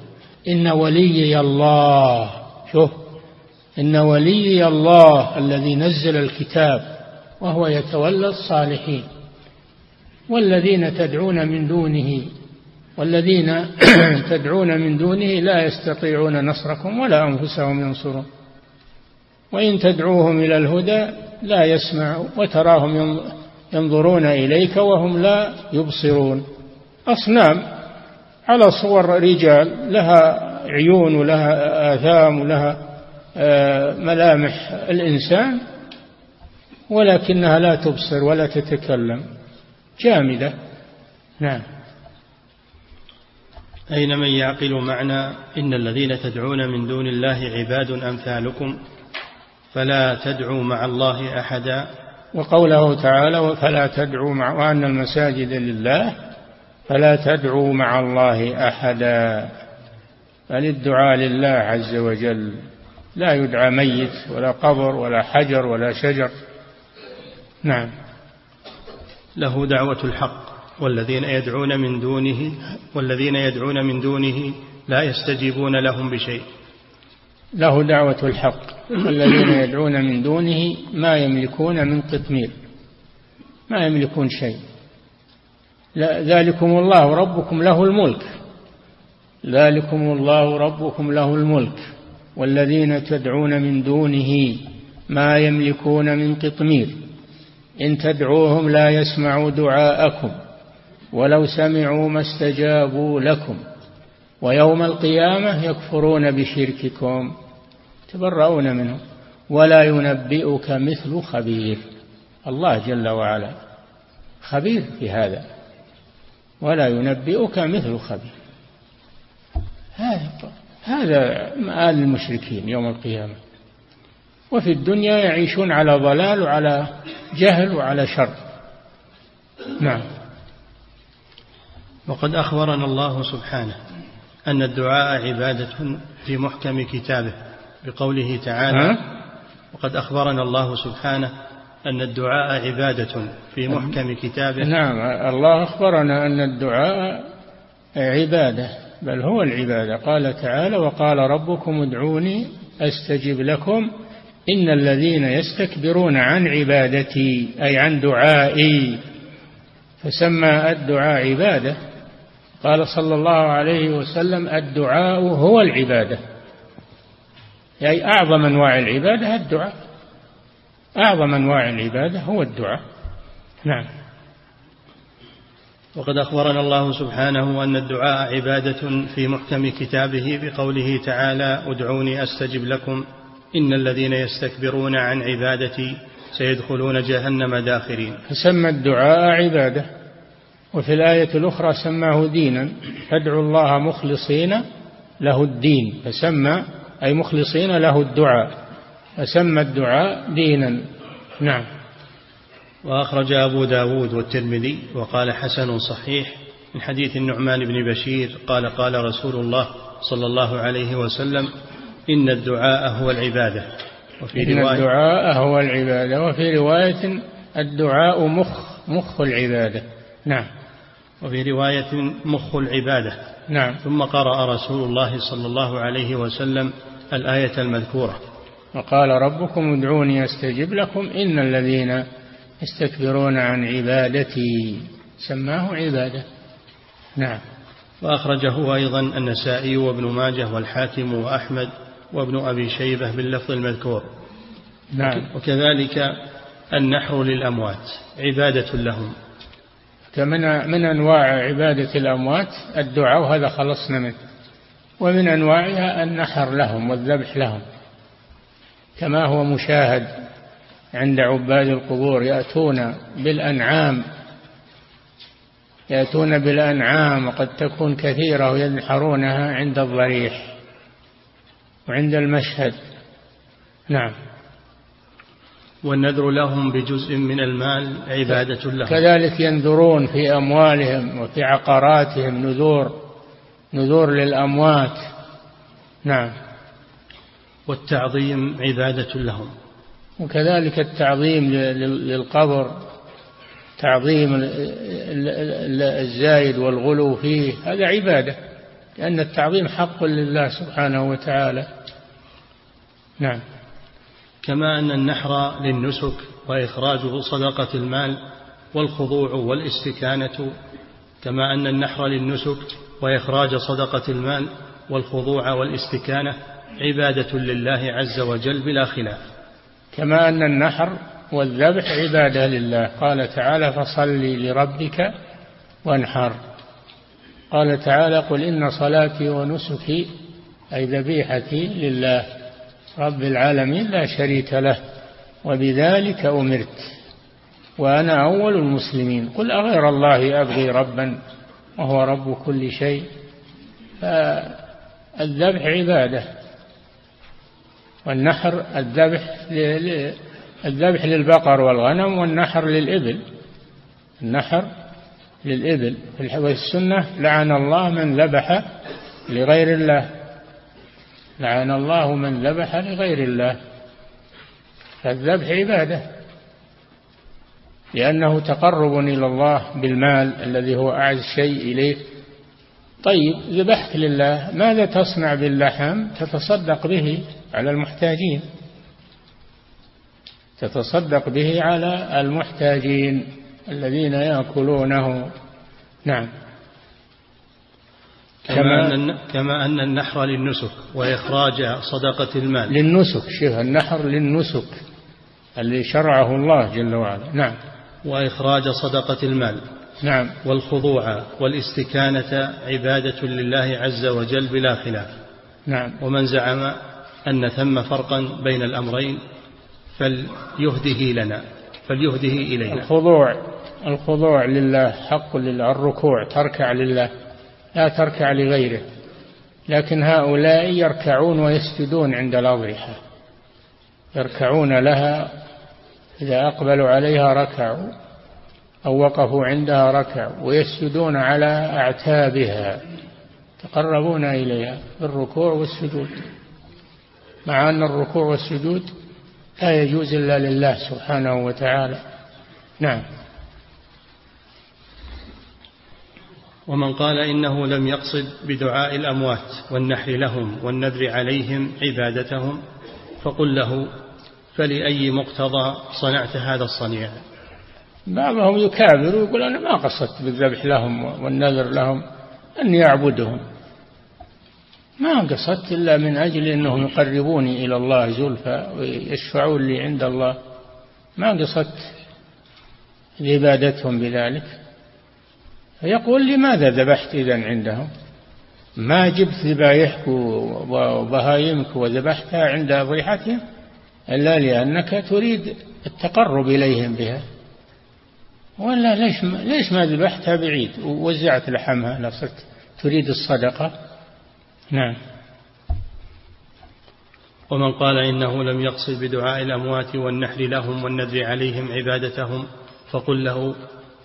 [0.49, 2.31] إن وليي الله
[2.73, 2.91] شوف
[3.79, 6.99] إن وليي الله الذي نزل الكتاب
[7.41, 9.03] وهو يتولى الصالحين.
[10.29, 12.23] والذين تدعون من دونه
[12.97, 13.67] والذين
[14.31, 18.25] تدعون من دونه لا يستطيعون نصركم ولا أنفسهم ينصرون.
[19.53, 21.11] وإن تدعوهم إلى الهدى
[21.43, 23.21] لا يسمعوا وتراهم
[23.73, 26.47] ينظرون إليك وهم لا يبصرون.
[27.09, 27.63] أصنام
[28.49, 32.89] على صور رجال لها عيون ولها آثام ولها
[33.37, 35.61] آه، ملامح الإنسان
[36.91, 39.23] ولكنها لا تبصر ولا تتكلم.
[40.01, 40.53] جامدة.
[41.41, 41.63] نعم.
[43.93, 45.27] أين من يعقل معنى
[45.59, 48.79] إن الذين تدعون من دون الله عباد أمثالكم
[49.73, 51.87] فلا تدعوا مع الله أحدا.
[52.35, 56.15] وقوله تعالى فلا تدعوا مع وأن المساجد لله
[56.89, 59.49] فلا تدعوا مع الله أحدا
[60.51, 62.53] بل الدعاء لله عز وجل.
[63.17, 66.31] لا يدعى ميت ولا قبر ولا حجر ولا شجر.
[67.63, 67.91] نعم.
[69.37, 70.49] له دعوة الحق
[70.81, 72.53] والذين يدعون من دونه
[72.95, 74.53] والذين يدعون من دونه
[74.89, 76.43] لا يستجيبون لهم بشيء.
[77.55, 78.79] له دعوة الحق.
[78.91, 82.51] والذين يدعون من دونه ما يملكون من قطمير
[83.71, 84.57] ما يملكون شيء.
[86.33, 88.23] ذلكم الله ربكم له الملك.
[89.47, 91.79] ذلكم الله ربكم له الملك.
[92.37, 94.57] والذين تدعون من دونه
[95.09, 96.89] ما يملكون من قطمير
[97.81, 100.31] إن تدعوهم لا يسمعوا دعاءكم.
[101.13, 103.57] ولو سمعوا ما استجابوا لكم.
[104.43, 107.37] ويوم القيامة يكفرون بشرككم
[108.13, 109.01] تبرؤون منهم
[109.51, 111.79] ولا ينبئك مثل خبير.
[112.47, 113.51] الله جل وعلا
[114.43, 115.45] خبير في هذا.
[116.61, 118.39] ولا ينبئك مثل خبير.
[119.95, 120.31] هذا
[120.85, 123.35] هذا مآل المشركين يوم القيامة.
[124.51, 126.87] وفي الدنيا يعيشون على ضلال وعلى
[127.37, 128.35] جهل وعلى شر.
[129.81, 130.03] نعم.
[132.09, 133.88] وقد أخبرنا الله سبحانه
[134.51, 137.33] أن الدعاء عبادة في محكم كتابه
[137.87, 138.97] بقوله تعالى
[139.75, 141.31] وقد أخبرنا الله سبحانه
[141.87, 144.65] أن الدعاء عبادة في محكم كتابه.
[144.65, 145.01] نعم
[145.35, 147.25] الله أخبرنا أن الدعاء
[147.97, 148.69] عبادة
[149.03, 149.97] بل هو العبادة.
[149.97, 152.47] قال تعالى وقال ربكم ادعوني
[152.81, 153.91] أستجب لكم.
[154.49, 158.99] إن الذين يستكبرون عن عبادتي أي عن دعائي
[160.03, 161.77] فسمى الدعاء عبادة.
[162.65, 166.19] قال صلى الله عليه وسلم الدعاء هو العبادة.
[167.83, 169.75] أي أعظم أنواع العبادة الدعاء.
[170.97, 172.81] أعظم أنواع العبادة هو الدعاء.
[173.65, 173.85] نعم.
[175.97, 183.05] وقد أخبرنا الله سبحانه أن الدعاء عبادة في محكم كتابه بقوله تعالى ادعوني أستجب لكم.
[183.57, 185.97] إن الذين يستكبرون عن عبادتي
[186.39, 188.15] سيدخلون جهنم داخرين.
[188.29, 189.98] فسمى الدعاء عبادة.
[190.75, 192.69] وفي الآية الأخرى سماه دينا.
[193.09, 194.63] فادعوا الله مخلصين
[195.21, 195.95] له الدين.
[196.05, 196.65] فسمى
[197.03, 198.69] أي مخلصين له الدعاء.
[199.17, 200.81] فسمى الدعاء دينا.
[201.41, 201.65] نعم.
[202.85, 206.35] وأخرج أبو داود والترمذي وقال حسن صحيح
[206.75, 209.69] من حديث النعمان بن بشير قال قال رسول الله
[210.11, 211.49] صلى الله عليه وسلم
[212.11, 213.65] إن الدعاء هو العبادة.
[214.23, 216.23] وفي إن رواية الدعاء هو العبادة.
[216.23, 217.21] وفي رواية
[217.57, 218.49] الدعاء مخ
[218.89, 219.83] مخ العبادة.
[220.27, 220.45] نعم.
[221.23, 223.13] وفي رواية مخ العبادة.
[223.49, 223.75] نعم.
[223.75, 226.73] ثم قرأ رسول الله صلى الله عليه وسلم
[227.13, 228.21] الآية المذكورة.
[228.75, 232.05] وقال ربكم ادعوني أستجب لكم إن الذين
[232.63, 234.81] يستكبرون عن عبادتي
[235.29, 236.25] سماه عبادة.
[237.17, 237.39] نعم.
[238.03, 241.69] وأخرجه أيضا النسائي وابن ماجه والحاكم وأحمد
[242.13, 244.03] وابن أبي شيبة باللفظ المذكور.
[244.95, 245.37] نعم.
[245.37, 246.13] وكذلك
[246.75, 249.13] النحر للأموات عبادة لهم.
[250.19, 254.15] فمن من أنواع عبادة الأموات؟ الدعاء وهذا خلصنا منه.
[255.01, 257.61] ومن أنواعها النحر لهم والذبح لهم.
[258.99, 260.09] كما هو مشاهد
[260.95, 264.03] عند عباد القبور يأتون بالأنعام.
[265.91, 270.55] يأتون بالأنعام وقد تكون كثيرة وينحرونها عند الضريح
[271.89, 272.75] وعند المشهد.
[273.89, 274.13] نعم.
[275.85, 278.87] والنذر لهم بجزء من المال عبادة لهم.
[278.87, 283.09] كذلك ينذرون في أموالهم وفي عقاراتهم نذور
[283.75, 284.99] نذور للأموات.
[286.05, 286.31] نعم.
[287.67, 289.49] والتعظيم عبادة لهم.
[290.21, 292.71] وكذلك التعظيم للقبر
[293.79, 294.41] تعظيم
[295.83, 297.55] الزايد والغلو فيه.
[297.65, 298.37] هذا عبادة
[298.99, 301.67] لأن التعظيم حق لله سبحانه وتعالى.
[303.21, 303.41] نعم.
[304.49, 306.15] كما أن النحر للنسك
[306.49, 308.19] وإخراجه صدقة المال
[308.75, 310.53] والخضوع والاستكانة
[311.23, 312.59] كما أن النحر للنسك
[313.03, 314.49] وإخراج صدقة المال
[314.91, 316.35] والخضوع والاستكانة
[316.81, 319.19] عبادة لله عز وجل بلا خلاف.
[319.97, 320.99] كما أن النحر
[321.33, 322.87] والذبح عبادة لله.
[323.01, 325.15] قال تعالى فصل لربك
[325.85, 326.33] وانحر.
[327.51, 330.07] قال تعالى قل إن صلاتي ونسكي
[330.73, 332.48] أي ذبيحتي لله.
[332.99, 334.79] رب العالمين لا شريك له
[335.45, 336.79] وبذلك أمرت.
[337.79, 339.29] وأنا أول المسلمين.
[339.29, 341.19] قل أغير الله أبغي ربا
[341.79, 343.05] وهو رب كل شيء.
[344.01, 346.23] فالذبح عبادة
[348.07, 349.21] والنحر الذبح
[350.65, 353.19] الذبح للبقر والغنم والنحر للإبل.
[354.23, 354.65] النحر
[355.45, 355.97] للإبل.
[356.17, 358.65] في السنة لعن الله من ذبح
[359.29, 360.18] لغير الله.
[361.41, 363.57] لعن الله من ذبح لغير الله.
[365.03, 366.03] فالذبح عبادة.
[367.95, 371.97] لأنه تقرب إلى الله بالمال الذي هو أعز شيء إليه.
[373.03, 377.25] طيب ذبحت لله ماذا تصنع باللحم؟ تتصدق به
[377.55, 378.41] على المحتاجين.
[380.59, 383.27] تتصدق به على المحتاجين
[383.69, 385.31] الذين يأكلونه.
[386.05, 386.29] نعم.
[388.49, 392.73] كما أن كما أن النحر للنسك وإخراج صدقة المال.
[392.73, 394.69] للنسك شوف النحر للنسك
[395.59, 397.33] اللي شرعه الله جل وعلا.
[397.33, 397.55] نعم.
[398.05, 399.61] وإخراج صدقة المال.
[400.03, 400.31] نعم.
[400.47, 405.09] والخضوع والاستكانة عبادة لله عز وجل بلا خلاف.
[405.67, 405.93] نعم.
[406.03, 406.73] ومن زعم
[407.29, 409.19] أن ثم فرقا بين الأمرين
[409.99, 411.43] فليهده لنا
[411.89, 412.75] فليهده إلينا.
[412.75, 413.35] الخضوع
[413.87, 417.11] الخضوع لله حق لله الركوع تركع لله.
[417.75, 418.81] لا تركع لغيره
[419.69, 422.95] لكن هؤلاء يركعون ويسجدون عند الأضرحة
[424.17, 425.31] يركعون لها
[426.23, 427.93] إذا أقبلوا عليها ركعوا
[428.87, 432.81] أو وقفوا عندها ركعوا ويسجدون على أعتابها.
[433.63, 436.09] تقربون إليها بالركوع والسجود.
[437.47, 438.83] مع أن الركوع والسجود
[439.63, 441.99] لا يجوز إلا لله سبحانه وتعالى.
[442.81, 443.03] نعم.
[446.69, 452.63] ومن قال إنه لم يقصد بدعاء الأموات والنحر لهم والنذر عليهم عبادتهم
[453.23, 453.87] فقل له
[454.55, 457.11] فلأي مقتضى صنعت هذا الصنيع؟
[458.07, 462.03] بعضهم يكابر ويقول أنا ما قصدت بالذبح لهم والنذر لهم
[462.63, 463.41] أني أعبدهم
[465.01, 470.37] ما قصدت إلا من أجل أنهم يقربوني إلى الله زلفى ويشفعون لي عند الله.
[471.17, 471.93] ما قصدت
[473.21, 474.68] عبادتهم بذلك.
[475.81, 477.89] فيقول لماذا ذبحت إذا عندهم؟
[478.77, 483.41] ما جبت ذبايحك وبهايمك وذبحتها عند ضيحتهم
[484.09, 485.57] إلا لأنك تريد
[485.87, 487.23] التقرب إليهم بها.
[488.59, 492.11] ولا ليش ما ليش ما ذبحتها بعيد؟ ووزعت لحمها لو
[492.83, 493.73] تريد الصدقة؟
[494.71, 494.97] نعم.
[497.51, 502.47] ومن قال إنه لم يقصد بدعاء الأموات والنحر لهم والنذر عليهم عبادتهم
[502.91, 503.55] فقل له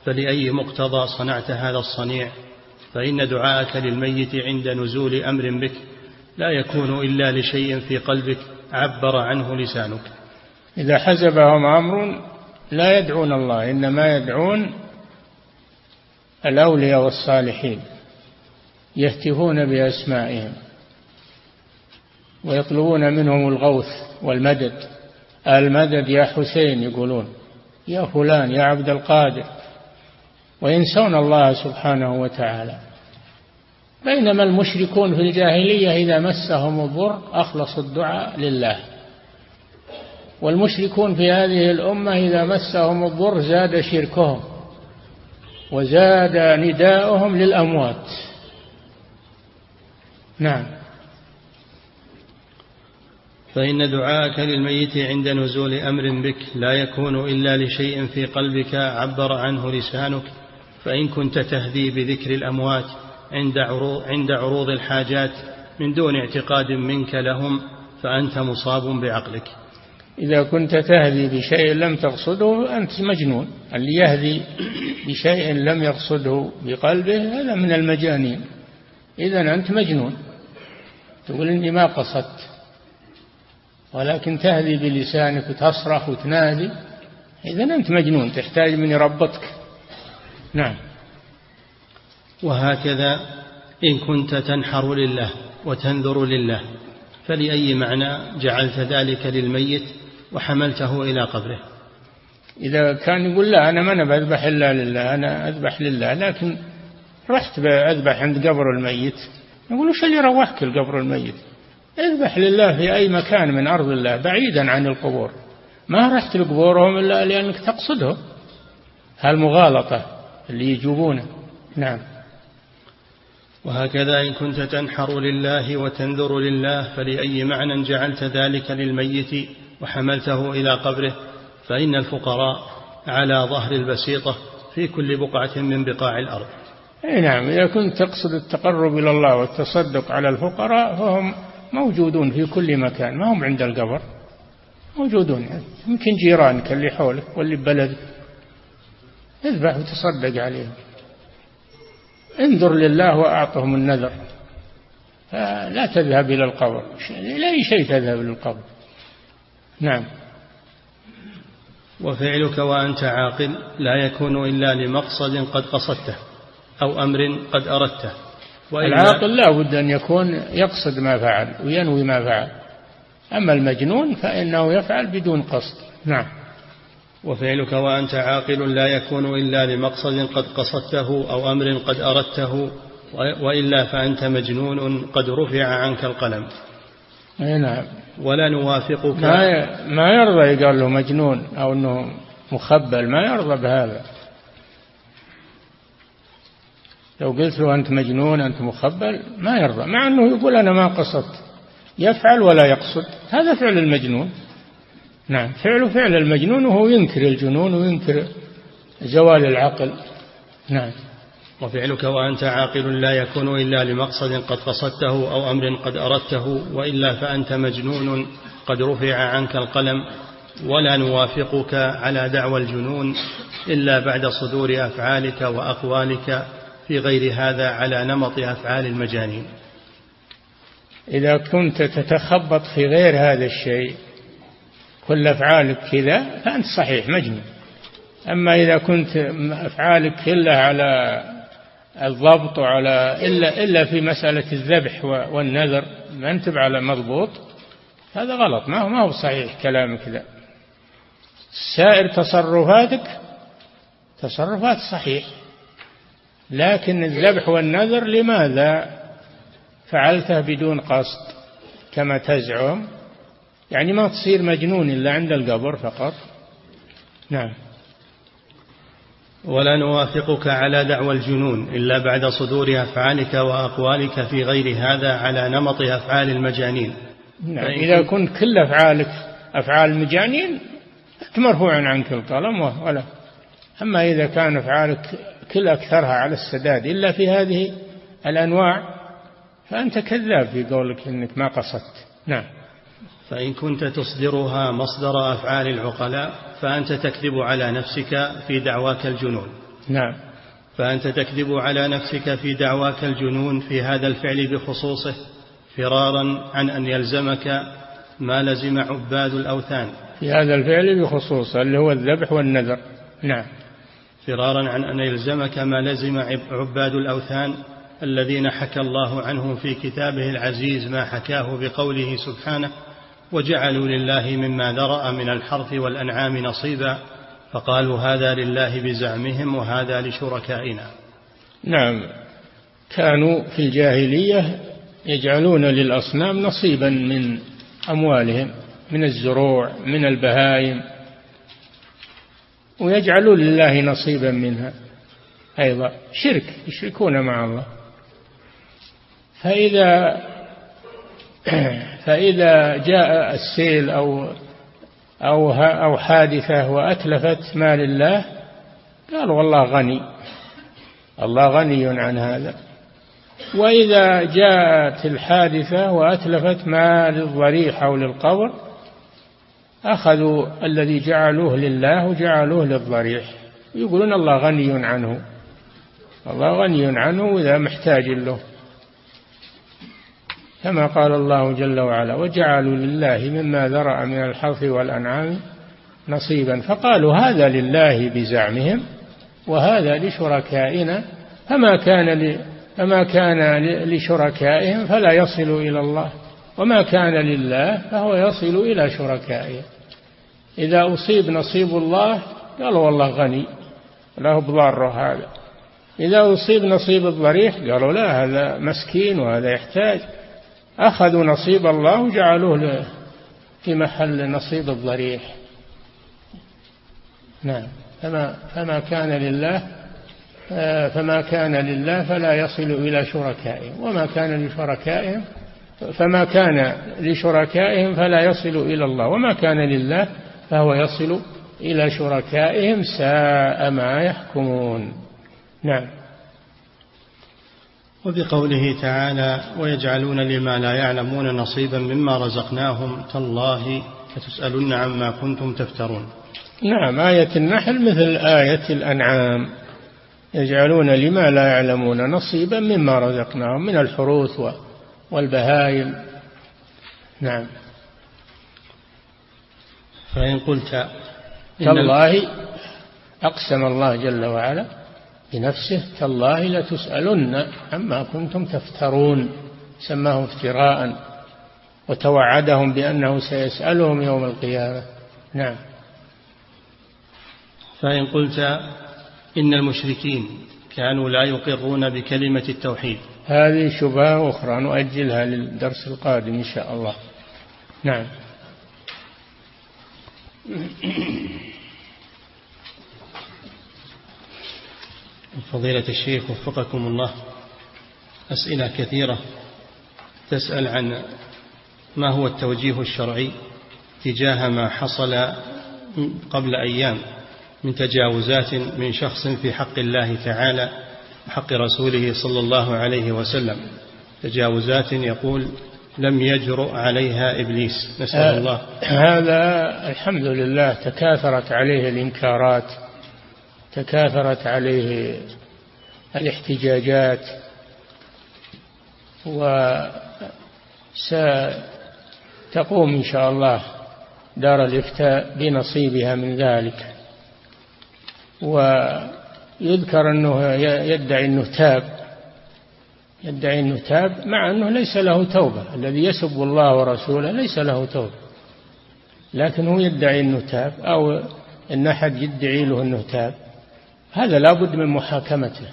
[0.05, 2.31] فلأي مقتضى صنعت هذا الصنيع؟
[2.93, 5.71] فإن دعاءك للميت عند نزول أمر بك
[6.37, 8.37] لا يكون إلا لشيء في قلبك
[8.73, 10.01] عبر عنه لسانك.
[10.77, 12.21] إذا حزبهم أمر
[12.71, 14.73] لا يدعون الله إنما يدعون
[16.45, 17.79] الأولياء والصالحين
[18.95, 20.53] يهتفون بأسمائهم
[22.43, 23.87] ويطلبون منهم الغوث
[24.21, 24.73] والمدد.
[25.47, 27.27] المدد يا حسين يقولون
[27.87, 29.62] يا فلان يا عبد القادر.
[30.63, 32.77] وينسون الله سبحانه وتعالى.
[34.05, 38.77] بينما المشركون في الجاهلية إذا مسهم الضر أخلصوا الدعاء لله.
[40.41, 44.39] والمشركون في هذه الأمة إذا مسهم الضر زاد شركهم
[45.71, 48.07] وزاد نداؤهم للأموات.
[50.39, 50.65] نعم.
[53.53, 59.71] فإن دعاءك للميت عند نزول أمر بك لا يكون إلا لشيء في قلبك عبر عنه
[59.71, 60.23] لسانك
[60.83, 62.85] فإن كنت تهدي بذكر الأموات
[63.31, 65.31] عند عروض, عند عروض الحاجات
[65.79, 67.61] من دون اعتقاد منك لهم
[68.01, 69.51] فأنت مصاب بعقلك.
[70.19, 73.47] إذا كنت تهدي بشيء لم تقصده أنت مجنون.
[73.75, 74.41] اللي يهدي
[75.07, 78.41] بشيء لم يقصده بقلبه هذا من المجانين.
[79.19, 80.17] إذا أنت مجنون.
[81.27, 82.49] تقول إني ما قصدت.
[83.93, 86.69] ولكن تهدي بلسانك وتصرخ وتنادي
[87.45, 88.31] إذا أنت مجنون.
[88.31, 89.62] تحتاج من يربطك
[90.53, 90.75] نعم.
[92.43, 93.19] وهكذا
[93.83, 95.29] إن كنت تنحر لله
[95.65, 96.61] وتنذر لله
[97.25, 99.83] فلأي معنى جعلت ذلك للميت
[100.31, 101.59] وحملته إلى قبره؟
[102.61, 106.57] إذا كان يقول لا أنا ما أنا بذبح إلا لله أنا أذبح لله لكن
[107.29, 109.19] رحت أذبح عند قبر الميت.
[109.71, 111.35] يقول وش اللي روحك القبر الميت؟
[111.99, 115.31] اذبح لله في أي مكان من أرض الله بعيدا عن القبور.
[115.87, 118.17] ما رحت لقبورهم إلا لأنك تقصدهم.
[119.19, 120.22] هالمغالطة.
[120.49, 121.25] اللي يجوبونه
[121.75, 121.99] نعم.
[123.65, 129.49] وهكذا إن كنت تنحر لله وتنذر لله فلأي معنى جعلت ذلك للميت
[129.81, 131.15] وحملته إلى قبره؟
[131.67, 132.57] فإن الفقراء
[133.07, 134.35] على ظهر البسيطة
[134.75, 136.45] في كل بقعة من بقاع الأرض.
[137.05, 137.49] أي نعم.
[137.49, 141.33] إذا كنت تقصد التقرب إلى الله والتصدق على الفقراء فهم
[141.73, 144.01] موجودون في كل مكان ما هم عند القبر.
[144.97, 145.47] موجودون.
[145.87, 147.97] يمكن جيرانك اللي حولك واللي ببلدك.
[149.45, 150.71] اذبح وتصدق عليهم.
[152.39, 154.11] انظر لله وأعطهم النذر.
[155.69, 156.83] لا تذهب إلى القبر.
[157.09, 158.61] لا أي شيء تذهب إلى القبر.
[159.79, 160.05] نعم.
[162.01, 166.15] وفعلك وأنت عاقل لا يكون إلا لمقصد قد قصدته
[166.81, 167.19] أو أمر
[167.53, 168.11] قد أردته.
[168.73, 172.51] العاقل لا بد أن يكون يقصد ما فعل وينوي ما فعل.
[173.33, 175.77] أما المجنون فإنه يفعل بدون قصد.
[176.05, 176.25] نعم.
[177.23, 182.71] وفعلك وأنت عاقل لا يكون إلا لمقصد قد قصدته أو أمر قد أردته
[183.41, 186.47] وإلا فأنت مجنون قد رفع عنك القلم.
[187.41, 187.85] أي نعم.
[188.21, 189.19] ولا نوافقك.
[189.19, 192.13] ما ما يرضى يقال له مجنون أو أنه
[192.51, 194.01] مخبل ما يرضى بهذا.
[197.21, 201.43] لو قلت له أنت مجنون أنت مخبل ما يرضى مع أنه يقول أنا ما قصدت.
[201.99, 204.31] يفعل ولا يقصد هذا فعل المجنون.
[205.29, 205.51] نعم.
[205.51, 208.23] فعله فعل المجنون وهو ينكر الجنون وينكر
[209.01, 209.91] زوال العقل.
[210.69, 210.91] نعم.
[211.61, 217.53] وفعلك وأنت عاقل لا يكون إلا لمقصد قد قصدته أو أمر قد أردته وإلا فأنت
[217.53, 218.27] مجنون
[218.65, 220.05] قد رفع عنك القلم.
[220.65, 223.15] ولا نوافقك على دعوى الجنون
[223.67, 226.45] إلا بعد صدور أفعالك وأقوالك.
[226.87, 229.45] في غير هذا على نمط أفعال المجانين.
[231.07, 233.95] إذا كنت تتخبط في غير هذا الشيء
[235.07, 237.43] كل أفعالك كذا فأنت صحيح مجنون.
[238.29, 239.17] أما إذا كنت
[239.51, 241.23] أفعالك كلها على
[242.01, 247.29] الضبط وعلى إلا إلا في مسألة الذبح والنذر ما أنت على مضبوط
[248.15, 248.69] هذا غلط.
[248.69, 250.23] ما هو ما هو صحيح كلامك ذا.
[251.75, 253.19] سائر تصرفاتك
[254.21, 255.25] تصرفات صحيح.
[256.49, 258.99] لكن الذبح والنذر لماذا؟
[259.89, 261.33] فعلته بدون قصد
[261.93, 262.87] كما تزعم.
[263.73, 266.13] يعني ما تصير مجنون إلا عند القبر فقط.
[267.29, 267.53] نعم.
[269.45, 275.81] ولا نوافقك على دعوى الجنون إلا بعد صدور أفعالك وأقوالك في غير هذا على نمط
[275.81, 276.93] أفعال المجانين.
[277.47, 277.65] نعم.
[277.65, 279.09] إذا كنت كل أفعالك
[279.55, 280.59] أفعال المجانين
[281.37, 283.03] مرفوع عنك القلم ولا.
[283.81, 285.09] أما إذا كان أفعالك
[285.53, 287.73] كل أكثرها على السداد إلا في هذه
[288.25, 288.83] الأنواع
[289.69, 292.05] فأنت كذاب في قولك إنك ما قصدت.
[292.27, 292.43] نعم.
[293.33, 299.47] فإن كنت تصدرها مصدر أفعال العقلاء فأنت تكذب على نفسك في دعواك الجنون.
[299.89, 300.15] نعم.
[300.77, 305.15] فأنت تكذب على نفسك في دعواك الجنون في هذا الفعل بخصوصه
[305.77, 307.61] فرارا عن أن يلزمك
[308.19, 309.89] ما لزم عباد الأوثان.
[310.19, 312.77] في هذا الفعل بخصوصه اللي هو الذبح والنذر.
[313.23, 313.45] نعم.
[314.27, 316.19] فرارا عن أن يلزمك ما لزم
[316.51, 317.53] عباد الأوثان
[318.03, 322.71] الذين حكى الله عنهم في كتابه العزيز ما حكاه بقوله سبحانه
[323.33, 326.97] وجعلوا لله مما ذرأ من الحرث والأنعام نصيبا
[327.51, 330.91] فقالوا هذا لله بزعمهم وهذا لشركائنا.
[331.63, 332.03] نعم.
[332.89, 334.59] كانوا في الجاهلية
[335.05, 337.39] يجعلون للأصنام نصيبا من
[337.89, 338.51] أموالهم
[338.91, 340.83] من الزروع من البهائم
[342.79, 344.73] ويجعلون لله نصيبا منها.
[345.59, 347.65] أيضا شرك يشركون مع الله.
[349.41, 350.21] فإذا
[352.05, 354.27] فإذا جاء السيل أو
[355.21, 358.25] أو أو حادثة وأتلفت مال الله
[359.11, 360.01] قالوا والله غني.
[361.21, 362.53] الله غني عن هذا.
[363.57, 368.53] وإذا جاءت الحادثة وأتلفت مال الضريح أو للقبر
[369.85, 373.23] أخذوا الذي جعلوه لله وجعلوه للضريح.
[373.75, 375.21] يقولون الله غني عنه.
[376.27, 378.39] الله غني عنه إذا محتاج له.
[380.63, 385.39] كما قال الله جل وعلا وجعلوا لله مما ذرأ من الحرث والأنعام
[386.09, 386.61] نصيبا.
[386.61, 388.81] فقالوا هذا لله بزعمهم
[389.47, 391.03] وهذا لشركائنا
[391.49, 392.37] فما كان
[392.77, 396.09] فما كان لشركائهم فلا يصل إلى الله
[396.57, 399.61] وما كان لله فهو يصل إلى شركائه.
[400.57, 402.21] إذا أصيب نصيب الله
[402.59, 403.45] قالوا والله غني
[404.17, 405.27] له بضارة هذا.
[405.99, 409.99] إذا أصيب نصيب الضريح قالوا لا هذا مسكين وهذا يحتاج.
[410.79, 412.85] أخذوا نصيب الله وجعلوه
[413.63, 415.21] في محل نصيب الضريح.
[417.43, 417.67] نعم.
[418.01, 419.61] فما فما كان لله
[420.89, 423.83] فما كان لله فلا يصل إلى شركائهم.
[423.83, 425.21] وما كان لشركائهم
[425.93, 429.07] فما كان لشركائهم فلا يصل إلى الله.
[429.07, 430.07] وما كان لله
[430.49, 431.19] فهو يصل
[431.61, 434.93] إلى شركائهم ساء ما يحكمون.
[435.63, 436.02] نعم.
[438.05, 443.83] وبقوله تعالى ويجعلون لما لا يعلمون نصيبا مما رزقناهم تالله
[444.17, 446.09] لتسألن عما كنتم تفترون.
[446.63, 449.49] نعم آية النحل مثل آية الأنعام.
[450.33, 454.41] يجعلون لما لا يعلمون نصيبا مما رزقناهم من الحروث
[455.11, 455.95] والبهائم.
[457.21, 457.45] نعم.
[460.15, 460.87] فإن قلت
[461.59, 462.27] تالله
[463.23, 464.82] أقسم الله جل وعلا
[465.33, 469.29] بنفسه تالله لتسألن عما كنتم تفترون.
[469.87, 470.79] سماه افتراء
[471.87, 474.83] وتوعدهم بأنه سيسألهم يوم القيامة.
[475.33, 475.55] نعم.
[477.79, 478.39] فإن قلت
[479.37, 480.27] إن المشركين
[480.75, 482.97] كانوا لا يقرون بكلمة التوحيد.
[483.25, 486.95] هذه شبهة أخرى نؤجلها للدرس القادم إن شاء الله.
[487.83, 488.05] نعم.
[495.51, 497.11] فضيلة الشيخ وفقكم الله.
[498.31, 499.17] أسئلة كثيرة
[500.29, 501.01] تسأل عن
[501.97, 503.31] ما هو التوجيه الشرعي
[504.03, 505.13] تجاه ما حصل
[506.29, 506.97] قبل أيام
[507.63, 510.69] من تجاوزات من شخص في حق الله تعالى
[511.27, 513.57] وحق رسوله صلى الله عليه وسلم.
[514.23, 515.47] تجاوزات يقول
[515.97, 518.01] لم يجرؤ عليها إبليس.
[518.01, 518.61] نسأل الله.
[518.81, 519.41] هذا
[519.89, 522.82] الحمد لله تكاثرت عليه الإنكارات
[523.75, 525.17] تكاثرت عليه
[526.15, 527.19] الاحتجاجات
[532.51, 533.61] وستقوم إن شاء الله
[534.37, 536.93] دار الإفتاء بنصيبها من ذلك.
[538.41, 541.83] ويذكر أنه يدعي أنه تاب
[543.23, 548.11] يدعي أنه تاب مع أنه ليس له توبة الذي يسب الله ورسوله ليس له توبة.
[549.33, 551.21] لكن هو يدعي أنه تاب أو
[551.71, 553.33] أن أحد يدعي له أنه تاب.
[554.13, 555.67] هذا لابد من محاكمته.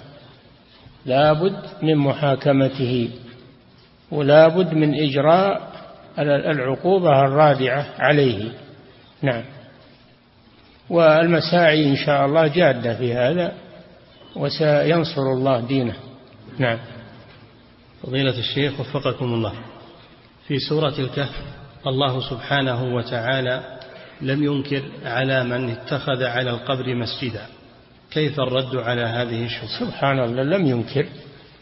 [1.05, 3.09] لابد من محاكمته.
[4.11, 5.71] ولا بد من إجراء
[6.19, 8.51] العقوبة الرادعة عليه.
[9.21, 9.43] نعم.
[10.89, 13.53] والمساعي إن شاء الله جادة في هذا
[14.35, 15.95] وسينصر الله دينه.
[16.57, 16.79] نعم.
[18.03, 19.53] فضيلة الشيخ وفقكم الله.
[20.47, 21.41] في سورة الكهف
[21.87, 23.79] الله سبحانه وتعالى
[24.21, 27.45] لم ينكر على من اتخذ على القبر مسجدا.
[28.11, 31.05] كيف الرد على هذه الشبهة سبحان الله لم ينكر.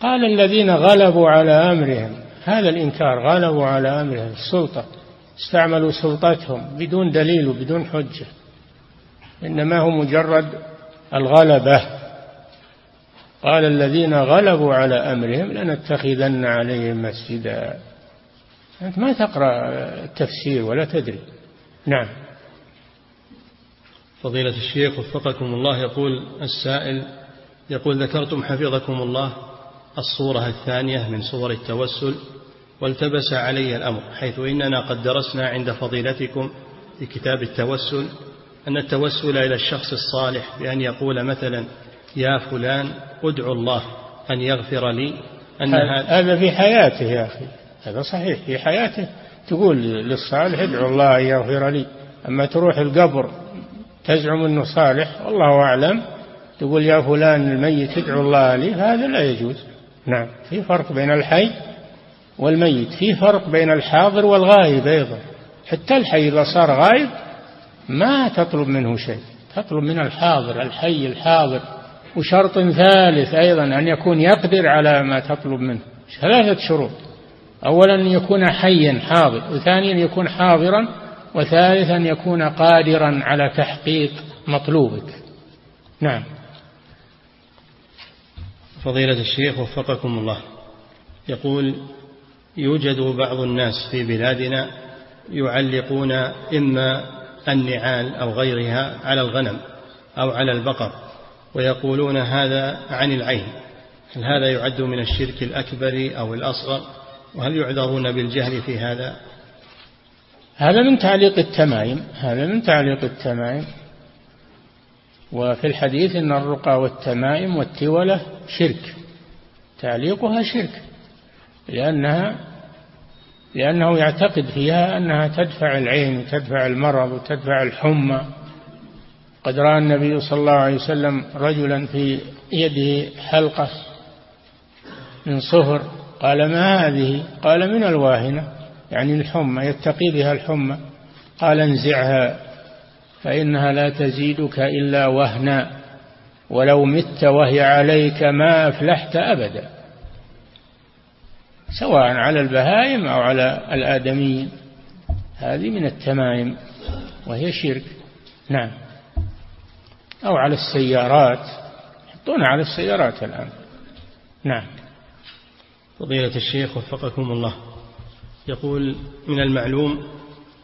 [0.02, 4.86] قال الذين غلبوا على أمرهم هذا الإنكار غلبوا على أمرهم السلطة
[5.40, 8.26] استعملوا سلطتهم بدون دليل وبدون حجة.
[9.44, 10.46] إنما هو مجرد
[11.14, 11.82] الغلبة.
[13.44, 17.80] قال الذين غلبوا على أمرهم لنتخذن عليهم مسجدا.
[18.82, 19.70] أنت ما تقرأ
[20.04, 21.20] التفسير ولا تدري.
[21.86, 22.08] نعم.
[24.24, 27.04] فضيلة الشيخ وفقكم الله يقول السائل
[27.70, 29.34] يقول ذكرتم حفظكم الله
[29.98, 32.16] الصورة الثانية من صور التوسل
[32.82, 36.50] والتبس علي الأمر حيث إننا قد درسنا عند فضيلتكم
[37.00, 38.06] في كتاب التوسل
[38.68, 41.66] أن التوسل إلى الشخص الصالح بأن يقول مثلا
[42.16, 42.90] يا فلان
[43.24, 43.82] ادعو الله
[44.32, 45.14] أن يغفر لي
[45.62, 45.74] أن
[46.08, 47.46] هذا في حياته يا أخي
[47.84, 49.08] هذا صحيح في حياته
[49.48, 51.86] تقول للصالح ادعو الله أن يغفر لي.
[52.28, 53.32] أما تروح القبر
[54.06, 56.02] تزعم أنه صالح؟ والله أعلم.
[56.60, 58.74] تقول يا فلان الميت ادعو الله لي.
[58.74, 59.64] هذا لا يجوز.
[60.06, 60.28] نعم.
[60.50, 61.52] في فرق بين الحي
[62.40, 62.90] والميت.
[62.90, 65.18] في فرق بين الحاضر والغائب أيضا.
[65.68, 67.10] حتى الحي إذا صار غائب
[67.90, 69.20] ما تطلب منه شيء.
[69.56, 71.62] تطلب من الحاضر الحي الحاضر.
[72.16, 75.80] وشرط ثالث أيضا أن يكون يقدر على ما تطلب منه.
[76.22, 76.92] ثلاثة شروط.
[77.66, 80.88] أولا أن يكون حيا حاضر وثانيا يكون حاضرا
[81.36, 84.12] وثالثا يكون قادرا على تحقيق
[84.48, 85.14] مطلوبك.
[86.02, 86.24] نعم.
[88.84, 90.38] فضيلة الشيخ وفقكم الله.
[91.30, 91.76] يقول
[92.58, 94.70] يوجد بعض الناس في بلادنا
[95.32, 96.12] يعلقون
[96.54, 97.04] إما
[97.48, 99.60] النعال أو غيرها على الغنم
[100.18, 100.92] أو على البقر
[101.54, 103.48] ويقولون هذا عن العين.
[104.16, 106.82] هل هذا يعد من الشرك الأكبر أو الأصغر؟
[107.36, 109.29] وهل يعذرون بالجهل في هذا؟
[110.60, 113.66] هذا من تعليق التمائم هذا من تعليق التمائم.
[115.32, 118.96] وفي الحديث إن الرقى والتمائم والتولة شرك
[119.82, 120.82] تعليقها شرك
[121.70, 122.36] لأنها
[123.56, 128.22] لأنه يعتقد فيها أنها تدفع العين وتدفع المرض وتدفع الحمى.
[129.44, 132.20] قد رأى النبي صلى الله عليه وسلم رجلا في
[132.52, 133.70] يده حلقة
[135.26, 135.82] من صهر
[136.20, 138.59] قال ما هذه؟ قال من الواهنة.
[138.92, 140.78] يعني الحمى يتقي بها الحمى.
[141.40, 142.40] قال انزعها
[143.22, 145.72] فإنها لا تزيدك إلا وهنا.
[146.50, 149.70] ولو مت وهي عليك ما أفلحت أبدا.
[151.80, 154.52] سواء على البهائم أو على الآدميين.
[155.38, 156.58] هذه من التمائم
[157.28, 157.84] وهي شرك.
[158.50, 158.72] نعم.
[160.26, 161.46] أو على السيارات.
[162.10, 163.50] يحطون على السيارات الآن.
[164.44, 164.66] نعم.
[166.00, 167.69] فضيلة الشيخ وفقكم الله.
[168.48, 168.96] يقول
[169.28, 170.04] من المعلوم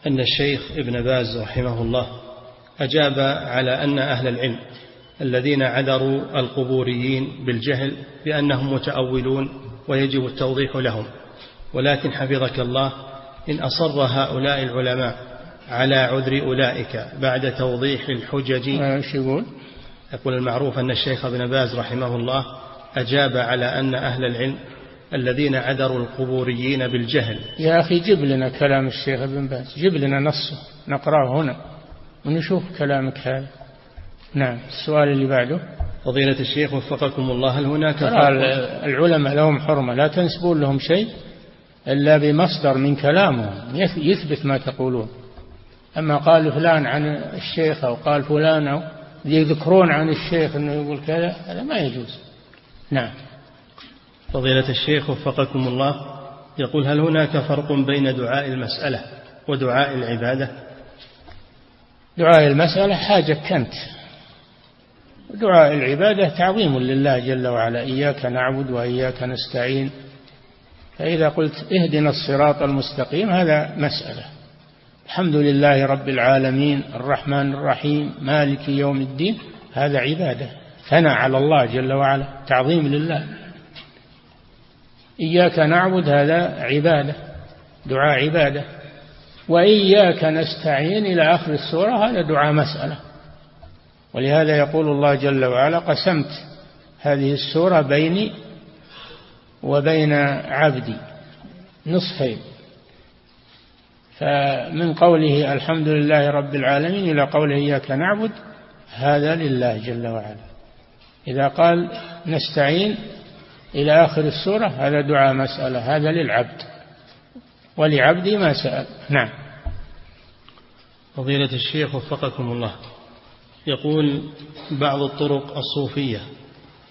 [0.06, 2.06] أن الشيخ ابن باز رحمه الله
[2.80, 3.18] أجاب
[3.48, 4.58] على أن أهل العلم
[5.20, 7.92] الذين عذروا القبوريين بالجهل
[8.24, 9.48] بأنهم متأولون
[9.88, 11.04] ويجب التوضيح لهم
[11.74, 12.92] ولكن حفظك الله
[13.48, 15.18] إن أصر هؤلاء العلماء
[15.68, 19.44] على عذر أولئك بعد توضيح الحجج إيش يقول؟
[20.12, 22.46] يقول المعروف أن الشيخ ابن باز رحمه الله
[22.96, 24.56] أجاب على أن أهل العلم
[25.14, 27.38] الذين عذروا القبوريين بالجهل.
[27.58, 29.74] يا أخي جب لنا كلام الشيخ ابن باز.
[29.78, 30.56] جب لنا نصه.
[30.88, 31.56] نقرأه هنا.
[32.24, 33.46] ونشوف كلامك هذا.
[34.34, 34.58] نعم.
[34.68, 35.60] السؤال اللي بعده.
[36.04, 38.02] فضيلة الشيخ وفقكم الله هل هناك
[38.84, 39.94] العلماء لهم حرمة.
[39.94, 41.08] لا تنسبون لهم شيء
[41.88, 43.50] إلا بمصدر من كلامهم.
[43.96, 45.08] يثبت ما تقولون.
[45.98, 48.82] أما قال فلان عن الشيخ أو قال فلان أو
[49.24, 52.18] يذكرون عن الشيخ أنه يقول كذا هذا ما يجوز.
[52.90, 53.10] نعم.
[54.32, 56.16] فضيلة الشيخ وفقكم الله
[56.58, 59.00] يقول هل هناك فرق بين دعاء المسألة
[59.48, 60.48] ودعاء العبادة؟
[62.18, 63.72] دعاء المسألة حاجة كنت
[65.34, 69.90] دعاء العبادة تعظيم لله جل وعلا إياك نعبد وإياك نستعين.
[70.98, 74.24] فإذا قلت اهدنا الصراط المستقيم هذا مسألة.
[75.06, 79.38] الحمد لله رب العالمين الرحمن الرحيم مالك يوم الدين
[79.72, 80.46] هذا عبادة.
[80.88, 83.26] ثنى على الله جل وعلا تعظيم لله.
[85.20, 87.14] إياك نعبد هذا عبادة
[87.86, 88.64] دعاء عبادة.
[89.48, 92.98] وإياك نستعين إلى آخر السورة هذا دعاء مسألة.
[94.14, 96.30] ولهذا يقول الله جل وعلا قسمت
[97.00, 98.32] هذه السورة بيني
[99.62, 100.12] وبين
[100.44, 100.96] عبدي
[101.86, 102.38] نصفين.
[104.18, 108.30] فمن قوله الحمد لله رب العالمين إلى قوله إياك نعبد
[108.94, 110.46] هذا لله جل وعلا.
[111.28, 111.90] إذا قال
[112.26, 112.96] نستعين
[113.76, 116.62] إلى آخر السورة هذا دعاء مسألة هذا للعبد.
[117.76, 118.86] ولعبدي ما سأل.
[119.10, 119.28] نعم.
[121.16, 122.72] فضيلة الشيخ وفقكم الله.
[123.66, 124.20] يقول
[124.70, 126.20] بعض الطرق الصوفية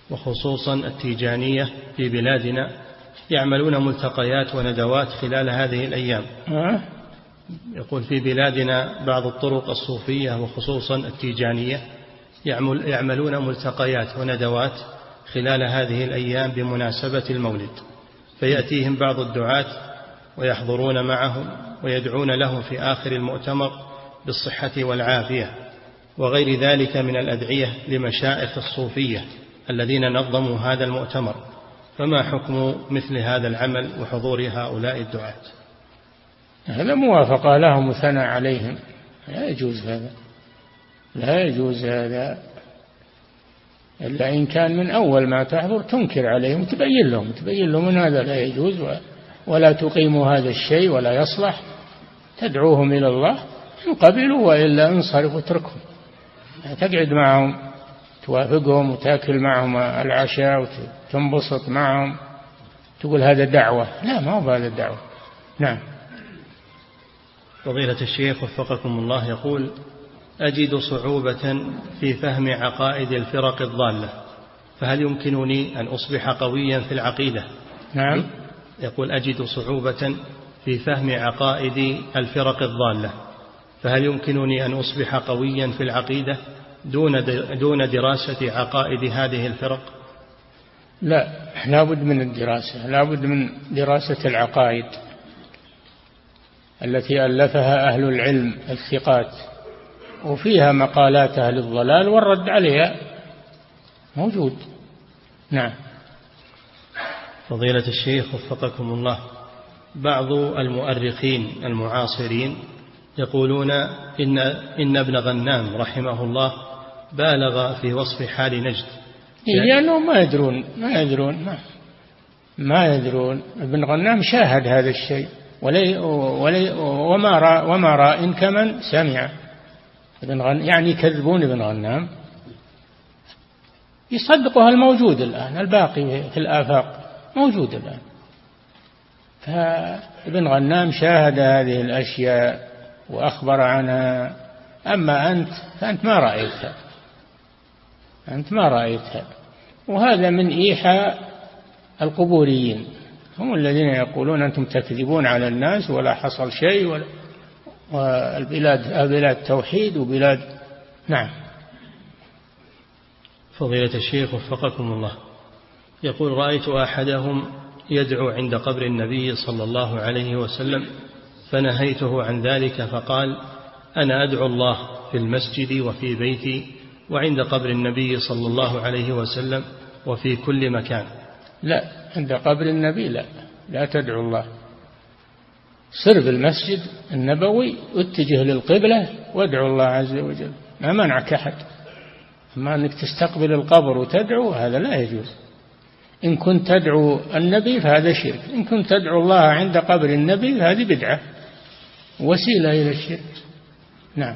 [0.10, 2.72] وخصوصا التيجانية في بلادنا
[3.30, 6.24] يعملون ملتقيات وندوات خلال هذه الأيام.
[7.74, 11.82] يقول في بلادنا بعض الطرق الصوفية وخصوصا التيجانية
[12.86, 14.95] يعملون ملتقيات وندوات
[15.34, 17.70] خلال هذه الأيام بمناسبة المولد
[18.40, 19.66] فيأتيهم بعض الدعاة
[20.38, 21.50] ويحضرون معهم
[21.84, 23.72] ويدعون لهم في آخر المؤتمر
[24.26, 25.52] بالصحة والعافية
[26.18, 29.26] وغير ذلك من الأدعية لمشائخ الصوفية
[29.70, 31.36] الذين نظموا هذا المؤتمر
[31.98, 35.34] فما حكم مثل هذا العمل وحضور هؤلاء الدعاة؟
[36.66, 38.78] هذا موافقة لهم وثناء عليهم
[39.28, 40.12] لا يجوز هذا
[41.16, 42.38] لا يجوز هذا.
[44.02, 48.24] إلا إن كان من أول ما تحضر تنكر عليهم وتبين لهم تبين لهم أن هذا
[48.24, 48.76] لا يجوز
[49.48, 51.62] ولا تقيم هذا الشيء ولا يصلح.
[52.38, 53.40] تدعوهم إلى الله
[53.88, 55.80] إن قبلوا وإلا انصرف واتركهم
[56.82, 57.58] تقعد معهم
[58.26, 62.16] توافقهم وتأكل معهم العشاء وتنبسط معهم.
[63.00, 63.88] تقول هذا دعوة.
[64.04, 64.98] لا ما هو هذا الدعوة.
[65.60, 65.80] نعم.
[67.64, 69.72] فضيلة الشيخ وفقكم الله يقول
[70.42, 71.66] أجد صعوبة
[72.00, 74.10] في فهم عقائد الفرق الضالة
[74.80, 77.44] فهل يمكنني أن أصبح قويا في العقيدة؟
[77.94, 78.24] نعم.
[78.80, 80.16] يقول أجد صعوبة
[80.66, 83.12] في فهم عقائد الفرق الضالة
[83.82, 86.38] فهل يمكنني أن أصبح قويا في العقيدة
[86.86, 87.26] دون
[87.60, 89.80] دون دراسة عقائد هذه الفرق؟
[91.02, 91.28] لا
[91.68, 94.86] لابد من الدراسة لابد من دراسة العقائد
[96.84, 99.32] التي ألفها أهل العلم الثقات.
[100.26, 102.96] وفيها مقالات أهل الضلال والرد عليها
[104.16, 104.58] موجود.
[105.52, 105.72] نعم.
[107.50, 109.20] فضيلة الشيخ وفقكم الله
[109.96, 112.58] بعض المؤرخين المعاصرين
[113.18, 113.72] يقولون
[114.20, 114.38] إن,
[114.80, 116.54] إن ابن غنام رحمه الله
[117.14, 118.86] بالغ في وصف حال نجد.
[119.48, 121.58] لأنهم ما يدرون ما يدرون ما,
[122.58, 123.42] ما يدرون.
[123.62, 125.28] ابن غنام شاهد هذا الشيء
[125.62, 129.30] ولي ولي وما رأى وما رأى كمن سمع.
[130.24, 132.08] ابن غنام يعني يكذبون ابن غنام.
[134.12, 138.00] يصدقوا الموجود الآن الباقي في الآفاق موجود الآن.
[139.42, 142.70] فابن غنام شاهد هذه الأشياء
[143.10, 144.36] وأخبر عنها.
[144.88, 145.50] أما أنت
[145.80, 146.74] فأنت ما رأيتها.
[148.32, 149.24] أنت ما رأيتها.
[149.88, 151.30] وهذا من إيحاء
[152.02, 152.86] القبوريين.
[153.40, 157.06] هم الذين يقولون أنتم تكذبون على الناس ولا حصل شيء ولا
[157.92, 160.40] والبلاد بلاد توحيد وبلاد
[161.08, 161.30] نعم.
[163.58, 165.12] فضيلة الشيخ وفقكم الله.
[166.04, 167.46] يقول رأيت أحدهم
[167.90, 170.86] يدعو عند قبر النبي صلى الله عليه وسلم
[171.50, 173.38] فنهيته عن ذلك فقال
[173.98, 174.78] أنا أدعو الله
[175.12, 176.66] في المسجد وفي بيتي
[177.10, 179.64] وعند قبر النبي صلى الله عليه وسلم
[180.06, 181.06] وفي كل مكان.
[181.64, 181.84] لا
[182.16, 183.26] عند قبر النبي لا
[183.70, 184.46] لا تدعو الله.
[186.04, 186.80] في المسجد
[187.14, 190.52] النبوي اتجه للقبلة وادعو الله عز وجل.
[190.82, 191.54] ما منعك أحد.
[192.58, 195.32] أما أنك تستقبل القبر وتدعو هذا لا يجوز.
[196.24, 198.40] إن كنت تدعو النبي فهذا شرك.
[198.54, 201.20] إن كنت تدعو الله عند قبر النبي هذه بدعة.
[202.20, 203.44] وسيلة إلى الشرك.
[204.16, 204.36] نعم.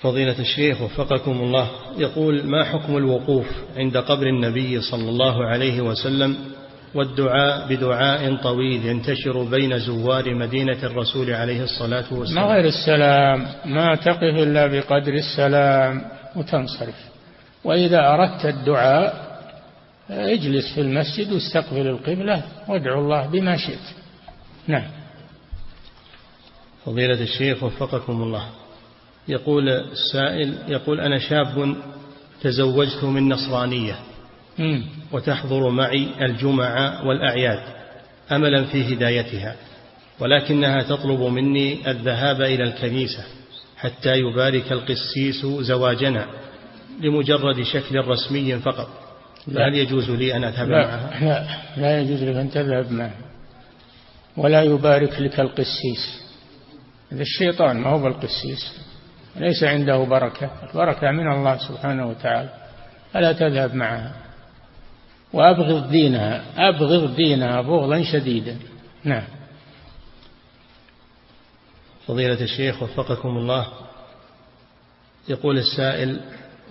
[0.00, 3.46] فضيلة الشيخ وفقكم الله يقول ما حكم الوقوف
[3.76, 6.36] عند قبر النبي صلى الله عليه وسلم
[6.94, 12.44] والدعاء بدعاء طويل ينتشر بين زوار مدينة الرسول عليه الصلاة والسلام.
[12.44, 16.04] ما غير السلام ما تقف إلا بقدر السلام
[16.36, 17.10] وتنصرف.
[17.64, 19.30] وإذا أردت الدعاء
[20.10, 23.86] اجلس في المسجد واستقبل القبلة وادعو الله بما شئت.
[24.66, 24.90] نعم.
[26.84, 28.44] فضيلة الشيخ وفقكم الله.
[29.28, 31.76] يقول السائل يقول أنا شاب
[32.42, 33.98] تزوجت من نصرانية.
[35.12, 37.60] وتحضر معي الجمعة والأعياد
[38.32, 39.56] أملا في هدايتها
[40.20, 43.24] ولكنها تطلب مني الذهاب إلى الكنيسة
[43.76, 46.26] حتى يبارك القسيس زواجنا
[47.00, 48.88] لمجرد شكل رسمي فقط.
[49.46, 50.86] فهل يجوز لي أن أذهب لا.
[50.86, 51.46] معها؟ لا.
[51.76, 53.14] لا يجوز لك أن تذهب معها.
[54.36, 56.22] ولا يبارك لك القسيس.
[57.12, 58.80] هذا الشيطان ما هو بالقسيس.
[59.36, 60.50] ليس عنده بركة.
[60.70, 62.48] البركة من الله سبحانه وتعالى.
[63.12, 64.12] فلا تذهب معها؟
[65.32, 68.56] وأبغض دينها أبغض دينها بغضا شديدا.
[69.04, 69.24] نعم.
[72.06, 73.66] فضيلة الشيخ وفقكم الله.
[75.28, 76.20] يقول السائل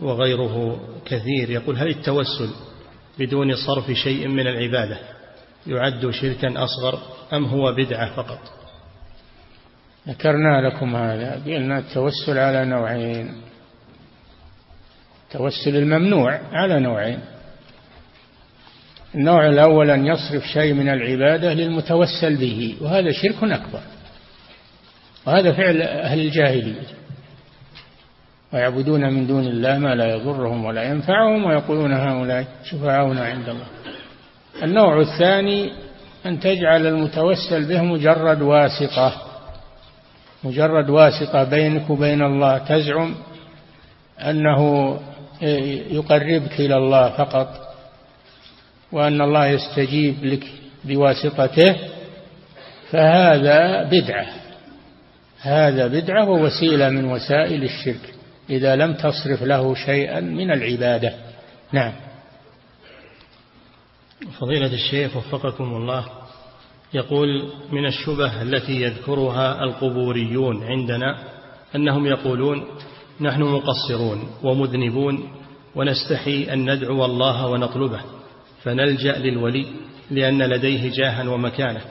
[0.02, 2.50] وغيره كثير يقول هل التوسل
[3.20, 5.00] بدون صرف شيء من العبادة
[5.68, 7.00] يعد شركا أصغر
[7.34, 8.40] أم هو بدعة فقط؟
[10.08, 13.42] ذكرنا لكم هذا قلنا التوسل على نوعين.
[15.28, 17.20] التوسل الممنوع على نوعين.
[19.16, 23.80] النوع الأول أن يصرف شيء من العبادة للمتوسل به وهذا شرك أكبر
[25.26, 27.00] وهذا فعل أهل الجاهلية.
[28.54, 33.66] ويعبدون من دون الله ما لا يضرهم ولا ينفعهم ويقولون هؤلاء شفعاؤنا عند الله.
[34.64, 35.72] النوع الثاني
[36.26, 39.14] أن تجعل المتوسل به مجرد واسطة
[40.44, 43.16] مجرد واسطة بينك وبين الله تزعم
[44.20, 45.00] أنه
[45.92, 47.69] يقربك إلى الله فقط.
[48.92, 50.48] وأن الله يستجيب لك
[50.84, 51.76] بواسطته
[52.92, 54.28] فهذا بدعة.
[55.42, 58.14] هذا بدعة ووسيلة من وسائل الشرك
[58.50, 61.14] إذا لم تصرف له شيئا من العبادة.
[61.72, 61.94] نعم.
[64.40, 66.06] فضيلة الشيخ وفقكم الله
[66.94, 71.18] يقول من الشبه التي يذكرها القبوريون عندنا
[71.76, 72.64] أنهم يقولون
[73.22, 75.30] نحن مقصرون ومذنبون
[75.76, 78.19] ونستحي أن ندعو الله ونطلبه.
[78.64, 79.66] فنلجأ للولي
[80.12, 81.82] لأن لديه جاها ومكانة.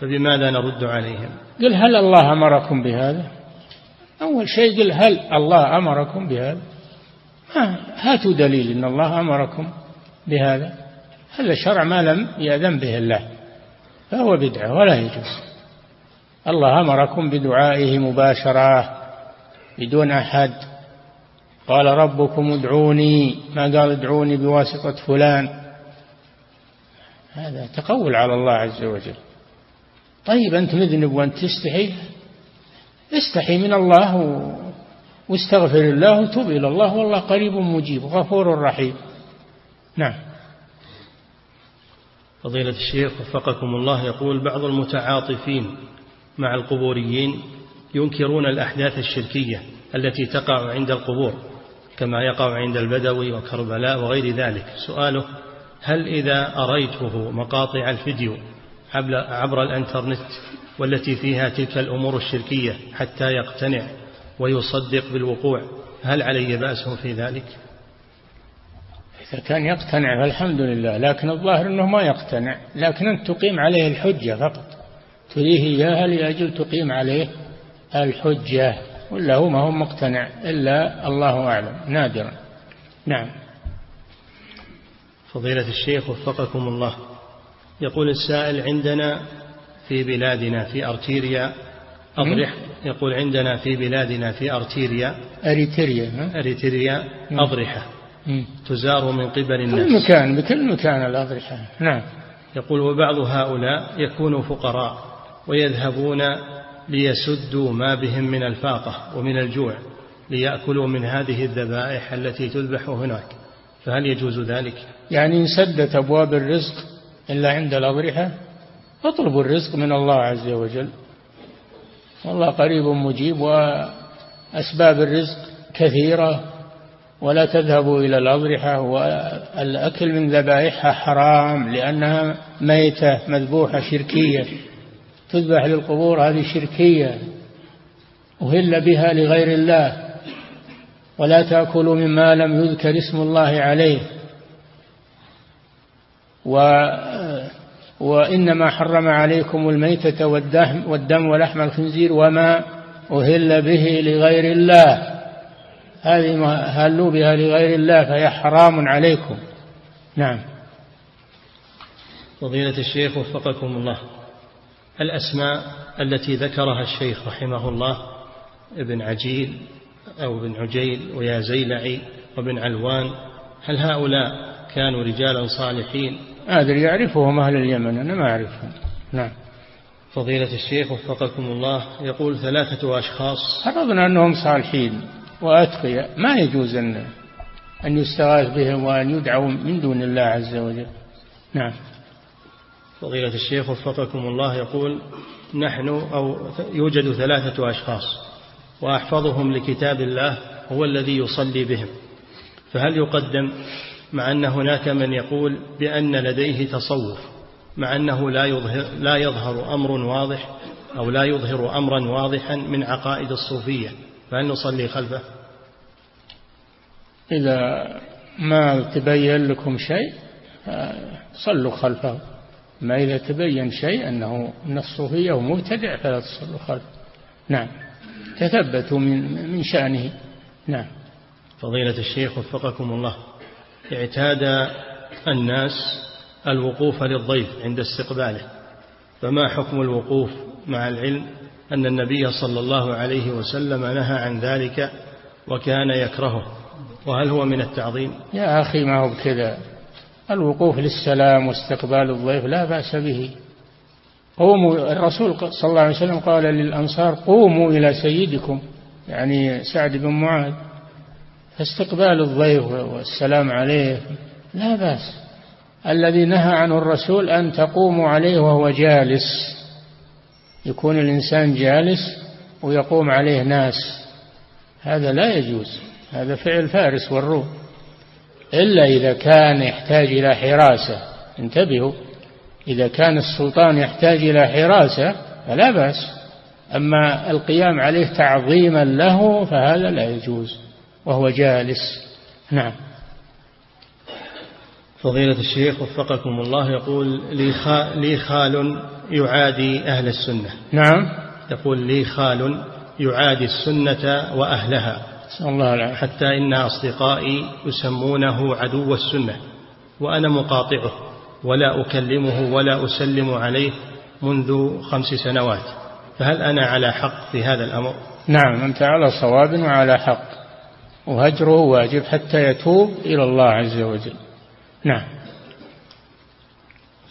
[0.00, 3.30] فبماذا نرد عليهم؟ قل هل الله أمركم بهذا؟
[4.22, 6.58] أول شيء قل هل الله أمركم بهذا؟
[7.96, 9.68] هاتوا دليل أن الله أمركم
[10.26, 10.74] بهذا.
[11.38, 13.28] هذا شرع ما لم يأذن به الله؟
[14.10, 15.42] فهو بدعة ولا يجوز.
[16.48, 18.96] الله أمركم بدعائه مباشرة
[19.78, 20.52] بدون أحد.
[21.68, 23.36] قال ربكم ادعوني.
[23.56, 25.63] ما قال ادعوني؟ بواسطة فلان.
[27.34, 29.14] هذا تقول على الله عز وجل.
[30.26, 31.94] طيب أنت مذنب وأنت تستحي؟
[33.12, 34.16] استحي من الله
[35.28, 38.94] واستغفر الله وتوب إلى الله والله قريب مجيب غفور رحيم.
[39.96, 40.14] نعم.
[42.42, 45.76] فضيلة الشيخ وفقكم الله يقول بعض المتعاطفين
[46.38, 47.42] مع القبوريين
[47.94, 49.62] ينكرون الأحداث الشركية
[49.94, 51.34] التي تقع عند القبور
[51.96, 54.66] كما يقع عند البدوي وكربلاء وغير ذلك.
[54.86, 55.24] سؤاله
[55.84, 58.36] هل إذا أريته مقاطع الفيديو
[59.28, 60.18] عبر الإنترنت
[60.78, 63.86] والتي فيها تلك الأمور الشركية حتى يقتنع
[64.38, 65.62] ويصدق بالوقوع
[66.02, 67.44] هل علي بأس في ذلك؟
[69.32, 74.34] إذا كان يقتنع فالحمد لله لكن الظاهر أنه ما يقتنع لكن أنت تقيم عليه الحجة
[74.36, 74.64] فقط.
[75.34, 77.28] تريه إياها لأجل تقيم عليه
[77.94, 78.74] الحجة
[79.10, 81.76] ولا هو ما هو مقتنع إلا الله أعلم.
[81.88, 82.32] نادرا.
[83.06, 83.43] نعم.
[85.34, 86.94] فضيلة الشيخ وفقكم الله.
[87.80, 89.20] يقول السائل عندنا
[89.88, 91.52] في بلادنا في أرتيريا
[92.18, 92.54] أضرح.
[92.84, 95.14] يقول عندنا في بلادنا في أرتيريا.
[95.44, 97.86] أريتريا أريتريا أضرحة.
[98.68, 99.88] تزار من قبل الناس.
[99.88, 101.58] كل مكان بكل مكان الأضرحة.
[101.80, 102.02] نعم.
[102.56, 104.98] يقول وبعض هؤلاء يكونوا فقراء
[105.46, 106.22] ويذهبون
[106.88, 109.74] ليسدوا ما بهم من الفاقة ومن الجوع
[110.30, 113.26] ليأكلوا من هذه الذبائح التي تذبح هناك.
[113.84, 116.74] فهل يجوز ذلك؟ يعني إن سدت أبواب الرزق
[117.30, 118.30] إلا عند الأضرحة
[119.04, 120.88] اطلبوا الرزق من الله عز وجل.
[122.24, 125.38] والله قريب مجيب وأسباب الرزق
[125.74, 126.44] كثيرة
[127.20, 134.44] ولا تذهبوا إلى الأضرحة والأكل من ذبائحها حرام لأنها ميتة مذبوحة شركية.
[135.30, 137.18] تذبح للقبور هذه شركية
[138.42, 140.04] أهل بها لغير الله.
[141.18, 144.00] ولا تأكلوا مما لم يذكر اسم الله عليه.
[146.46, 146.58] و
[148.00, 152.64] وإنما حرم عليكم الميتة والدم, والدم ولحم الخنزير وما
[153.10, 155.20] أهل به لغير الله.
[156.02, 159.36] هذه ما هلوا بها لغير الله فهي حرام عليكم.
[160.16, 160.40] نعم.
[162.40, 163.98] فضيلة الشيخ وفقكم الله.
[165.00, 165.62] الأسماء
[166.00, 167.98] التي ذكرها الشيخ رحمه الله
[168.76, 169.54] ابن عجيل
[170.22, 172.00] أو ابن عجيل ويا زيلعي
[172.36, 173.10] وابن علوان
[173.64, 178.72] هل هؤلاء كانوا رجالا صالحين أدري يعرفهم أهل اليمن أنا ما أعرفهم.
[179.12, 179.30] نعم.
[180.12, 183.38] فضيلة الشيخ وفقكم الله يقول ثلاثة أشخاص.
[183.64, 185.00] فرضنا أنهم صالحين
[185.42, 187.06] وأتقياء ما يجوز أن
[187.84, 190.86] أن يستغاث بهم وأن يدعوا من دون الله عز وجل.
[191.54, 191.72] نعم.
[193.00, 195.00] فضيلة الشيخ وفقكم الله يقول
[195.54, 196.36] نحن أو
[196.72, 198.04] يوجد ثلاثة أشخاص
[198.80, 200.38] وأحفظهم لكتاب الله
[200.72, 201.88] هو الذي يصلي بهم.
[202.72, 203.52] فهل يقدم
[204.14, 207.18] مع أن هناك من يقول بأن لديه تصوف
[207.76, 210.48] مع أنه لا يظهر, لا يظهر أمر واضح
[210.96, 213.90] أو لا يظهر أمرا واضحا من عقائد الصوفية.
[214.30, 215.20] فهل نصلي خلفه؟
[217.32, 217.86] إذا
[218.38, 220.12] ما تبين لكم شيء
[221.34, 222.18] صلوا خلفه.
[222.80, 226.88] ما إذا تبين شيء أنه من الصوفية ومبتدع فلا تصلوا خلفه.
[227.48, 227.68] نعم.
[228.38, 230.12] تثبتوا من من شأنه.
[230.66, 230.86] نعم.
[231.58, 233.16] فضيلة الشيخ وفقكم الله.
[233.92, 234.68] اعتاد
[235.28, 235.72] الناس
[236.46, 238.40] الوقوف للضيف عند استقباله.
[239.20, 240.30] فما حكم الوقوف
[240.66, 241.26] مع العلم
[241.72, 244.90] أن النبي صلى الله عليه وسلم نهى عن ذلك
[245.48, 246.46] وكان يكرهه؟
[247.06, 249.58] وهل هو من التعظيم؟ يا أخي ما هو بكذا.
[250.30, 253.30] الوقوف للسلام واستقبال الضيف لا بأس به.
[254.36, 258.60] قوموا الرسول صلى الله عليه وسلم قال للأنصار قوموا إلى سيدكم
[259.08, 260.52] يعني سعد بن معاذ.
[261.58, 264.00] فاستقبال الضيف والسلام عليه
[264.54, 265.14] لا بأس.
[265.86, 269.56] الذي نهى عنه الرسول أن تقوموا عليه وهو جالس.
[270.66, 272.00] يكون الإنسان جالس
[272.62, 273.74] ويقوم عليه ناس.
[274.82, 275.78] هذا لا يجوز.
[276.12, 277.48] هذا فعل فارس والروم.
[278.54, 280.98] إلا إذا كان يحتاج إلى حراسة.
[281.38, 281.92] انتبهوا.
[282.68, 285.14] إذا كان السلطان يحتاج إلى حراسة
[285.46, 285.96] فلا بأس.
[286.74, 290.63] أما القيام عليه تعظيما له فهذا لا يجوز.
[291.06, 291.80] وهو جالس.
[292.50, 292.72] نعم.
[295.00, 297.54] فضيلة الشيخ وفقكم الله يقول لي,
[297.94, 300.50] لي خال يعادي أهل السنة.
[300.72, 301.08] نعم.
[301.50, 302.64] يقول لي خال
[303.00, 305.02] يعادي السنة وأهلها.
[305.40, 305.94] الله العافية.
[305.94, 309.36] حتى إن أصدقائي يسمونه عدو السنة
[310.00, 310.92] وأنا مقاطعه
[311.44, 313.72] ولا أكلمه ولا أسلم عليه
[314.22, 315.64] منذ خمس سنوات.
[316.18, 317.94] فهل أنا على حق في هذا الأمر؟
[318.28, 320.33] نعم أنت على صواب وعلى حق.
[321.06, 324.14] وهجره واجب حتى يتوب إلى الله عز وجل.
[324.84, 325.04] نعم.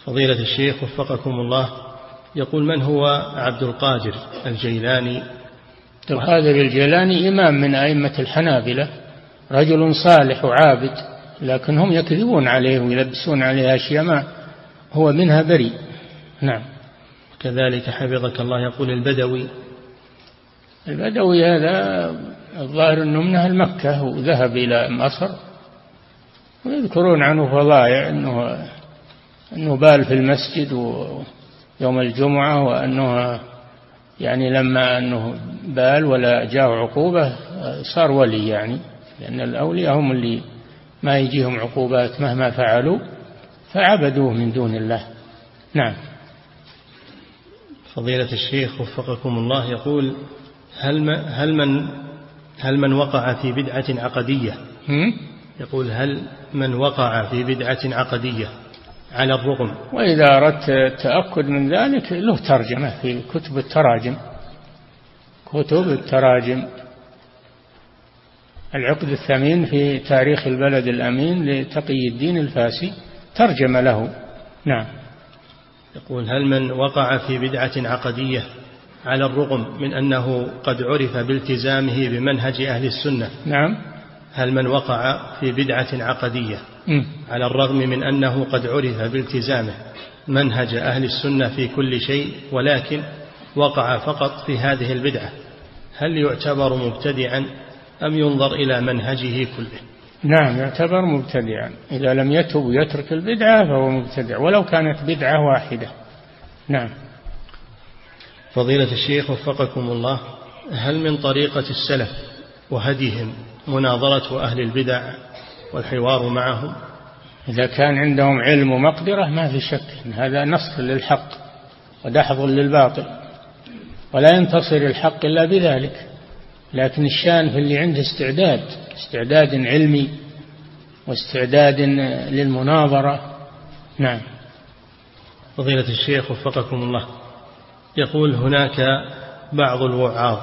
[0.04, 1.68] فضيلة الشيخ وفقكم الله
[2.36, 4.14] يقول من هو عبد القادر
[4.46, 5.18] الجيلاني؟
[6.02, 8.88] عبد القادر الجيلاني إمام من أئمة الحنابلة
[9.50, 14.24] رجل صالح وعابد لكن هم يكذبون عليه ويلبسون عليه أشياء ما
[14.92, 15.72] هو منها بريء.
[16.40, 16.62] نعم.
[17.40, 19.46] كذلك حفظك الله يقول البدوي.
[20.88, 25.28] البدوي هذا الظاهر أنه من أهل مكة وذهب إلى مصر.
[26.66, 28.58] ويذكرون عنه فضائع أنه
[29.56, 30.72] أنه بال في المسجد
[31.80, 33.40] يوم الجمعة وأنه
[34.20, 35.34] يعني لما أنه
[35.66, 37.36] بال ولا جاء عقوبة
[37.94, 38.78] صار ولي يعني.
[39.20, 40.42] لأن الأولياء هم اللي
[41.02, 42.98] ما يجيهم عقوبات مهما فعلوا
[43.72, 45.06] فعبدوه من دون الله.
[45.74, 45.94] نعم.
[47.94, 50.16] فضيلة الشيخ وفقكم الله يقول
[50.80, 52.03] هل هل من
[52.60, 54.54] هل من وقع في بدعة عقدية؟
[55.60, 56.22] يقول هل
[56.54, 58.48] من وقع في بدعة عقدية
[59.12, 64.16] على الرغم؟ وإذا أردت التأكد من ذلك له ترجمة في كتب التراجم.
[65.46, 66.64] كتب التراجم.
[68.74, 72.92] العقد الثمين في تاريخ البلد الأمين لتقي الدين الفاسي
[73.34, 74.14] ترجم له.
[74.64, 74.86] نعم.
[75.96, 78.42] يقول هل من وقع في بدعة عقدية
[79.06, 83.30] على الرغم من أنه قد عرف بالتزامه بمنهج أهل السنة.
[83.46, 83.76] نعم.
[84.32, 86.56] هل من وقع في بدعة عقدية؟
[86.88, 87.02] م.
[87.30, 89.72] على الرغم من أنه قد عرف بالتزامه
[90.28, 93.02] منهج أهل السنة في كل شيء ولكن
[93.56, 95.30] وقع فقط في هذه البدعة.
[95.96, 97.46] هل يعتبر مبتدعا
[98.02, 99.80] أم ينظر إلى منهجه كله؟
[100.22, 101.70] نعم يعتبر مبتدعا.
[101.92, 105.88] إذا لم يتب ويترك البدعة فهو مبتدع ولو كانت بدعة واحدة.
[106.68, 106.88] نعم.
[108.54, 110.20] فضيلة الشيخ وفقكم الله
[110.72, 112.10] هل من طريقة السلف
[112.70, 113.32] وهديهم
[113.68, 115.14] مناظرة أهل البدع
[115.72, 116.74] والحوار معهم؟
[117.48, 121.28] إذا كان عندهم علم ومقدرة ما في شك إن هذا نصر للحق
[122.04, 123.04] ودحض للباطل
[124.12, 126.08] ولا ينتصر الحق إلا بذلك
[126.74, 128.64] لكن الشأن في اللي عنده استعداد
[128.96, 130.08] استعداد علمي
[131.06, 131.80] واستعداد
[132.30, 133.36] للمناظرة.
[133.98, 134.20] نعم.
[135.56, 137.23] فضيلة الشيخ وفقكم الله
[137.96, 138.80] يقول هناك
[139.52, 140.38] بعض الوعاظ